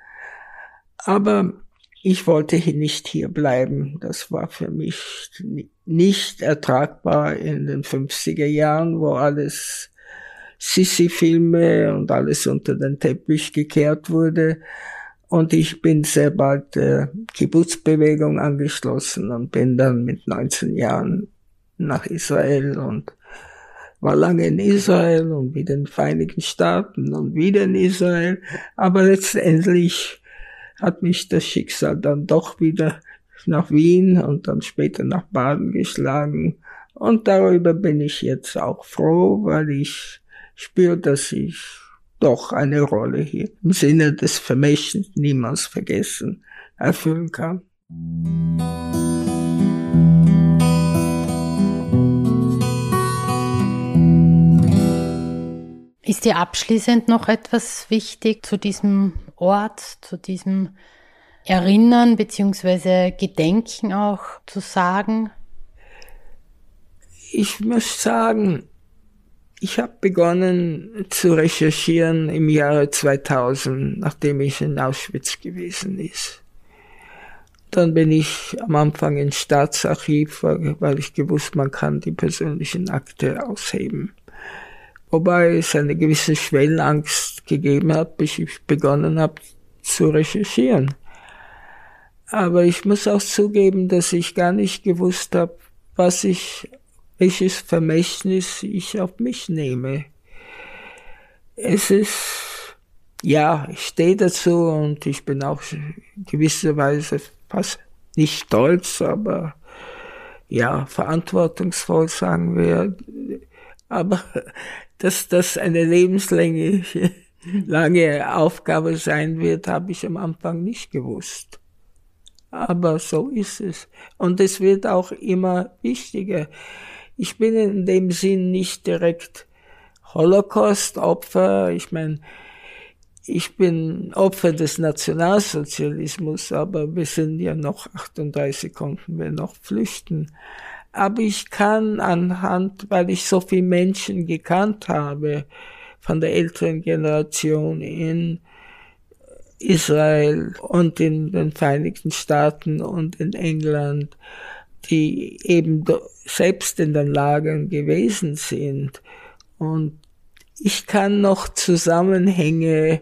Aber 0.98 1.54
ich 2.02 2.28
wollte 2.28 2.58
hier 2.58 2.76
nicht 2.76 3.08
hier 3.08 3.30
bleiben. 3.30 3.98
Das 4.02 4.32
war 4.32 4.50
für 4.50 4.69
mich 4.69 5.30
nicht 5.86 6.41
ertragbar 6.41 7.36
in 7.36 7.65
den 7.65 7.84
50er 7.84 8.46
Jahren, 8.46 9.00
wo 9.00 9.13
alles 9.13 9.89
Sissi-Filme 10.60 11.93
und 11.96 12.12
alles 12.12 12.48
unter 12.48 12.76
den 12.76 13.00
Teppich 13.00 13.54
gekehrt 13.54 14.10
wurde. 14.10 14.60
Und 15.28 15.52
ich 15.54 15.82
bin 15.82 16.04
sehr 16.04 16.30
bald 16.30 16.76
der 16.76 17.12
Kibbutz-Bewegung 17.34 18.39
angeschlossen 18.39 19.32
und 19.32 19.52
bin 19.52 19.78
dann 19.78 20.04
mit 20.04 20.28
19 20.28 20.76
Jahren 20.78 21.28
nach 21.78 22.06
Israel 22.06 22.78
und 22.78 23.13
war 24.04 24.16
lange 24.18 24.46
in 24.48 24.60
Israel 24.60 25.32
und 25.32 25.56
wieder 25.56 25.76
in 25.76 25.86
den 25.86 25.88
Vereinigten 25.88 26.42
Staaten 26.42 27.13
und 27.13 27.36
wieder 27.36 27.63
in 27.63 27.76
Israel. 27.76 28.42
Aber 28.76 29.04
letztendlich 29.04 30.22
hat 30.82 31.02
mich 31.02 31.30
das 31.30 31.46
Schicksal 31.46 31.98
dann 31.98 32.28
doch 32.28 32.60
wieder 32.60 33.00
nach 33.46 33.72
Wien 33.72 34.22
und 34.22 34.48
dann 34.48 34.62
später 34.62 35.06
nach 35.06 35.24
Baden 35.32 35.72
geschlagen. 35.72 36.58
Und 36.94 37.28
darüber 37.28 37.74
bin 37.74 38.02
ich 38.02 38.22
jetzt 38.22 38.58
auch 38.58 38.84
froh, 38.84 39.46
weil 39.46 39.70
ich 39.70 40.22
spürt, 40.56 41.06
dass 41.06 41.32
ich 41.32 41.58
doch 42.20 42.52
eine 42.52 42.82
Rolle 42.82 43.22
hier 43.22 43.50
im 43.63 43.72
Sinne 43.72 44.13
des 44.13 44.38
Vermächtnis 44.38 45.12
niemals 45.16 45.66
vergessen 45.66 46.44
erfüllen 46.78 47.32
kann. 47.32 47.62
Ist 56.06 56.26
dir 56.26 56.36
abschließend 56.36 57.08
noch 57.08 57.30
etwas 57.30 57.89
wichtig 57.89 58.46
zu 58.46 58.58
diesem 58.58 59.13
Ort, 59.38 59.80
zu 60.02 60.18
diesem 60.18 60.76
Erinnern 61.46 62.18
bzw. 62.18 63.12
Gedenken 63.12 63.94
auch 63.94 64.24
zu 64.46 64.60
sagen? 64.60 65.30
Ich 67.32 67.62
muss 67.62 68.04
sagen, 68.04 68.68
ich 69.62 69.80
habe 69.80 69.94
begonnen 70.02 71.06
zu 71.10 71.36
recherchieren 71.36 72.28
im 72.28 72.50
Jahre 72.50 72.89
2000, 72.89 73.98
nachdem 73.98 74.42
ich 74.42 74.60
in 74.60 74.80
Auschwitz 74.80 75.39
gewesen 75.39 76.00
ist. 76.00 76.44
Dann 77.72 77.94
bin 77.94 78.12
ich 78.12 78.58
am 78.62 78.76
Anfang 78.76 79.16
ins 79.16 79.39
Staatsarchiv, 79.39 80.44
weil 80.44 81.00
ich 81.00 81.13
gewusst, 81.13 81.56
man 81.56 81.72
kann 81.72 82.02
die 82.02 82.12
persönlichen 82.12 82.89
Akte 82.89 83.48
ausheben. 83.48 84.13
Wobei 85.13 85.58
es 85.58 85.76
eine 85.76 85.95
gewisse 85.95 86.36
Schwellenangst 86.36 87.45
gegeben 87.45 87.93
hat, 87.93 88.17
bis 88.17 88.39
ich 88.39 88.63
begonnen 88.65 89.19
habe 89.19 89.36
zu 89.84 90.10
recherchieren. 90.10 90.95
Aber 92.32 92.63
ich 92.63 92.84
muss 92.84 93.08
auch 93.08 93.21
zugeben, 93.21 93.89
dass 93.89 94.12
ich 94.12 94.34
gar 94.34 94.52
nicht 94.52 94.84
gewusst 94.84 95.36
habe, 95.36 95.56
was 95.95 96.23
ich 96.23 96.67
welches 97.19 97.60
Vermächtnis 97.60 98.63
ich 98.63 98.99
auf 98.99 99.19
mich 99.19 99.49
nehme. 99.49 100.06
Es 101.56 101.91
ist, 101.91 102.76
ja, 103.21 103.67
ich 103.69 103.86
stehe 103.86 104.15
dazu 104.15 104.63
und 104.63 105.06
ich 105.06 105.26
bin 105.26 105.43
auch 105.43 105.62
gewisserweise 106.26 107.21
fast 107.49 107.78
nicht 108.15 108.45
stolz, 108.45 108.99
aber 108.99 109.54
ja, 110.49 110.88
verantwortungsvoll, 110.88 112.10
sagen 112.10 112.58
wir. 112.58 112.97
Aber 113.89 114.23
dass 115.04 115.28
das 115.28 115.58
eine 115.58 115.84
lebenslängliche 115.84 117.12
lange 117.68 118.34
Aufgabe 118.38 118.96
sein 118.96 119.38
wird, 119.38 119.68
habe 119.68 119.92
ich 119.92 120.06
am 120.06 120.16
Anfang 120.16 120.63
nicht 120.63 120.92
gewusst. 120.92 121.60
Aber 122.52 123.00
so 123.00 123.28
ist 123.28 123.60
es. 123.60 123.89
Und 124.18 124.39
es 124.39 124.62
wird 124.62 124.88
auch 124.88 125.12
immer 125.12 125.76
wichtiger. 125.82 126.48
Ich 127.18 127.38
bin 127.38 127.54
in 127.54 127.86
dem 127.86 128.12
Sinn 128.12 128.50
nicht 128.50 128.88
direkt 128.88 129.46
Holocaust-Opfer. 130.13 131.72
Ich 131.72 131.92
meine, 131.92 132.22
ich 133.26 133.58
bin 133.58 134.13
Opfer 134.13 134.54
des 134.54 134.78
Nationalsozialismus, 134.78 136.54
aber 136.54 136.96
wir 136.96 137.06
sind 137.06 137.42
ja 137.42 137.56
noch 137.56 137.94
38, 137.94 138.74
konnten 138.74 139.20
wir 139.20 139.32
noch 139.32 139.58
flüchten. 139.58 140.32
Aber 140.93 141.21
ich 141.21 141.49
kann 141.49 141.99
anhand, 141.99 142.89
weil 142.89 143.10
ich 143.10 143.25
so 143.25 143.41
viele 143.41 143.63
Menschen 143.63 144.25
gekannt 144.25 144.88
habe, 144.88 145.45
von 145.99 146.21
der 146.21 146.34
älteren 146.34 146.82
Generation 146.82 147.82
in 147.82 148.39
Israel 149.58 150.53
und 150.60 150.99
in 150.99 151.32
den 151.32 151.51
Vereinigten 151.51 152.12
Staaten 152.12 152.82
und 152.82 153.19
in 153.19 153.34
England, 153.34 154.17
die 154.89 155.39
eben 155.43 155.86
selbst 156.25 156.79
in 156.79 156.93
den 156.93 157.08
Lagern 157.08 157.69
gewesen 157.69 158.36
sind. 158.36 159.01
Und 159.58 159.99
ich 160.60 160.86
kann 160.86 161.21
noch 161.21 161.49
Zusammenhänge 161.49 162.99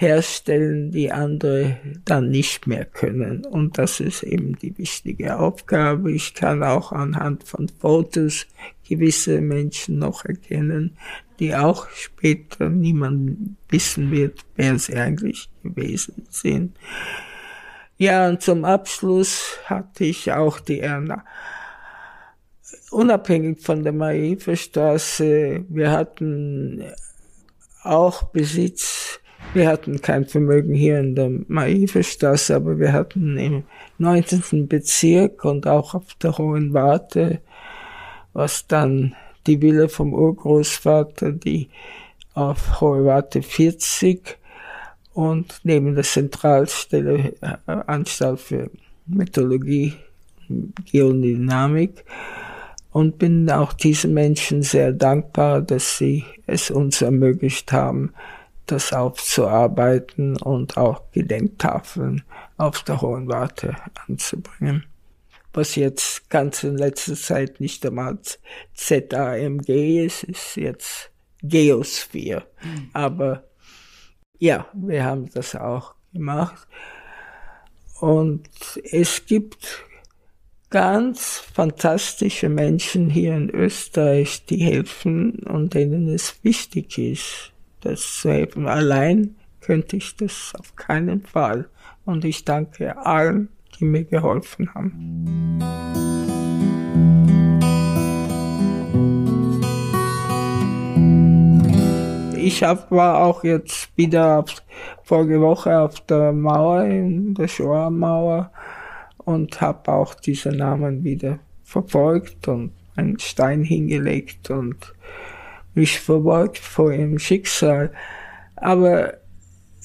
herstellen, 0.00 0.90
die 0.90 1.12
andere 1.12 1.76
dann 2.06 2.30
nicht 2.30 2.66
mehr 2.66 2.86
können. 2.86 3.44
Und 3.44 3.76
das 3.76 4.00
ist 4.00 4.22
eben 4.22 4.56
die 4.56 4.76
wichtige 4.78 5.38
Aufgabe. 5.38 6.10
Ich 6.12 6.32
kann 6.34 6.62
auch 6.62 6.92
anhand 6.92 7.44
von 7.44 7.68
Fotos 7.68 8.46
gewisse 8.88 9.40
Menschen 9.40 9.98
noch 9.98 10.24
erkennen, 10.24 10.96
die 11.38 11.54
auch 11.54 11.88
später 11.90 12.70
niemand 12.70 13.56
wissen 13.68 14.10
wird, 14.10 14.40
wer 14.56 14.78
sie 14.78 14.96
eigentlich 14.96 15.50
gewesen 15.62 16.26
sind. 16.30 16.76
Ja, 17.98 18.28
und 18.28 18.40
zum 18.40 18.64
Abschluss 18.64 19.58
hatte 19.66 20.04
ich 20.04 20.32
auch 20.32 20.60
die 20.60 20.80
Erna. 20.80 21.24
Unabhängig 22.90 23.60
von 23.60 23.84
der 23.84 23.92
Maiferstraße, 23.92 25.64
wir 25.68 25.90
hatten 25.90 26.82
auch 27.82 28.24
Besitz 28.24 29.19
wir 29.52 29.68
hatten 29.68 30.00
kein 30.00 30.26
Vermögen 30.26 30.74
hier 30.74 31.00
in 31.00 31.14
der 31.14 31.30
Maiferstraße, 31.48 32.54
aber 32.54 32.78
wir 32.78 32.92
hatten 32.92 33.36
im 33.36 33.64
19. 33.98 34.68
Bezirk 34.68 35.44
und 35.44 35.66
auch 35.66 35.94
auf 35.94 36.14
der 36.22 36.38
Hohen 36.38 36.72
Warte, 36.72 37.40
was 38.32 38.66
dann 38.66 39.14
die 39.46 39.60
Villa 39.60 39.88
vom 39.88 40.14
Urgroßvater, 40.14 41.32
die 41.32 41.68
auf 42.34 42.80
Hohe 42.80 43.04
Warte 43.04 43.42
40 43.42 44.38
und 45.14 45.60
neben 45.64 45.94
der 45.94 46.04
Zentralstelle 46.04 47.34
äh, 47.40 47.56
Anstalt 47.66 48.40
für 48.40 48.70
Methodologie, 49.06 49.94
Geodynamik 50.92 52.04
und 52.92 53.18
bin 53.18 53.50
auch 53.50 53.72
diesen 53.72 54.14
Menschen 54.14 54.62
sehr 54.62 54.92
dankbar, 54.92 55.60
dass 55.62 55.98
sie 55.98 56.24
es 56.46 56.70
uns 56.70 57.02
ermöglicht 57.02 57.72
haben, 57.72 58.12
das 58.70 58.92
aufzuarbeiten 58.92 60.36
und 60.36 60.76
auch 60.76 61.02
Gedenktafeln 61.12 62.22
auf 62.56 62.82
der 62.82 63.00
Hohen 63.00 63.28
Warte 63.28 63.76
anzubringen. 64.06 64.84
Was 65.52 65.74
jetzt 65.74 66.30
ganz 66.30 66.62
in 66.62 66.76
letzter 66.76 67.16
Zeit 67.16 67.60
nicht 67.60 67.84
einmal 67.84 68.18
ZAMG 68.74 70.04
ist, 70.04 70.22
ist 70.24 70.56
jetzt 70.56 71.10
Geosphere. 71.42 72.46
Mhm. 72.62 72.90
Aber 72.92 73.44
ja, 74.38 74.66
wir 74.72 75.04
haben 75.04 75.28
das 75.30 75.56
auch 75.56 75.94
gemacht. 76.12 76.68
Und 78.00 78.48
es 78.90 79.26
gibt 79.26 79.84
ganz 80.70 81.38
fantastische 81.52 82.48
Menschen 82.48 83.10
hier 83.10 83.34
in 83.34 83.50
Österreich, 83.50 84.46
die 84.46 84.58
helfen 84.58 85.40
und 85.40 85.74
denen 85.74 86.08
es 86.08 86.42
wichtig 86.42 86.96
ist, 86.96 87.52
das 87.80 88.24
helfen. 88.24 88.66
Allein 88.66 89.36
könnte 89.60 89.96
ich 89.96 90.16
das 90.16 90.52
auf 90.58 90.76
keinen 90.76 91.22
Fall. 91.22 91.68
Und 92.04 92.24
ich 92.24 92.44
danke 92.44 92.96
allen, 93.04 93.48
die 93.78 93.84
mir 93.84 94.04
geholfen 94.04 94.74
haben. 94.74 95.58
Ich 102.36 102.64
hab, 102.64 102.90
war 102.90 103.18
auch 103.18 103.44
jetzt 103.44 103.96
wieder 103.96 104.38
auf, 104.40 104.62
vorige 105.02 105.40
Woche 105.40 105.78
auf 105.78 106.00
der 106.00 106.32
Mauer, 106.32 106.84
in 106.84 107.34
der 107.34 107.46
Shoah-Mauer 107.46 108.50
und 109.18 109.60
habe 109.60 109.92
auch 109.92 110.14
diese 110.14 110.50
Namen 110.50 111.04
wieder 111.04 111.38
verfolgt 111.62 112.48
und 112.48 112.72
einen 112.96 113.18
Stein 113.18 113.62
hingelegt 113.62 114.50
und 114.50 114.94
mich 115.74 116.00
verbeugt 116.00 116.58
vor 116.58 116.92
ihrem 116.92 117.18
Schicksal. 117.18 117.92
Aber 118.56 119.14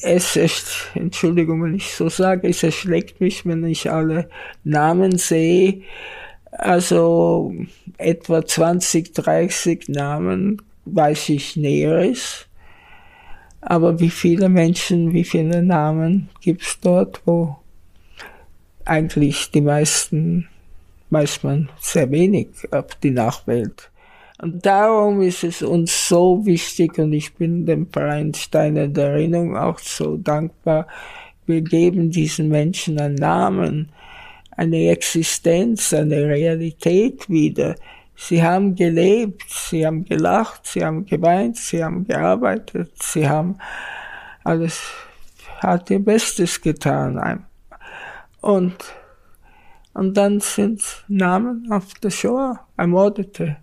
es 0.02 0.36
ist, 0.36 0.92
Entschuldigung, 0.94 1.64
wenn 1.64 1.76
ich 1.76 1.94
so 1.94 2.10
sage, 2.10 2.50
es 2.50 2.64
erschlägt 2.64 3.22
mich, 3.22 3.46
wenn 3.46 3.66
ich 3.66 3.92
alle 3.92 4.30
Namen 4.64 5.18
sehe. 5.18 5.82
Also 6.52 7.54
etwa 7.98 8.46
20, 8.46 9.14
30 9.14 9.90
Namen 9.90 10.62
weiß 10.86 11.30
ich 11.30 11.56
Näheres. 11.56 12.48
Aber 13.62 14.00
wie 14.00 14.10
viele 14.10 14.50
Menschen, 14.50 15.14
wie 15.14 15.24
viele 15.24 15.64
Namen 15.64 16.30
gibt's 16.42 16.80
dort, 16.82 17.22
wo 17.26 17.58
eigentlich 18.86 19.50
die 19.52 19.62
meisten 19.62 20.48
weiß 21.10 21.44
man 21.44 21.70
sehr 21.80 22.12
wenig 22.12 22.50
auf 22.72 22.96
die 23.02 23.12
Nachwelt. 23.12 23.90
Und 24.46 24.64
darum 24.64 25.24
ist 25.24 25.44
es 25.44 25.64
uns 25.64 26.08
so 26.08 26.46
wichtig 26.46 27.00
und 27.00 27.14
ich 27.14 27.34
bin 27.34 27.66
dem 27.66 27.88
Verein 27.90 28.32
Steine 28.36 28.88
der 28.88 29.14
Erinnerung 29.14 29.58
auch 29.58 29.80
so 29.80 30.18
dankbar. 30.18 30.86
Wir 31.48 31.62
geben 31.62 32.12
diesen 32.12 32.50
Menschen 32.50 33.02
einen 33.02 33.16
Namen, 33.16 33.92
eine 34.52 34.92
Existenz, 34.92 35.92
eine 35.96 36.28
Realität 36.28 37.28
wieder. 37.28 37.74
Sie 38.16 38.44
haben 38.44 38.76
gelebt, 38.76 39.50
sie 39.50 39.84
haben 39.84 40.06
gelacht, 40.06 40.68
sie 40.68 40.86
haben 40.86 41.08
geweint, 41.08 41.58
sie 41.58 41.84
haben 41.84 42.06
gearbeitet, 42.06 42.92
sie 43.02 43.28
haben 43.28 43.58
alles, 44.44 44.80
hat 45.58 45.90
ihr 45.90 46.06
Bestes 46.06 46.62
getan. 46.62 47.48
Und, 48.42 48.76
und 49.96 50.16
dann 50.16 50.40
sind 50.40 50.84
Namen 51.08 51.72
auf 51.72 51.96
der 51.96 52.12
Shore, 52.12 52.60
Ermordete 52.78 53.58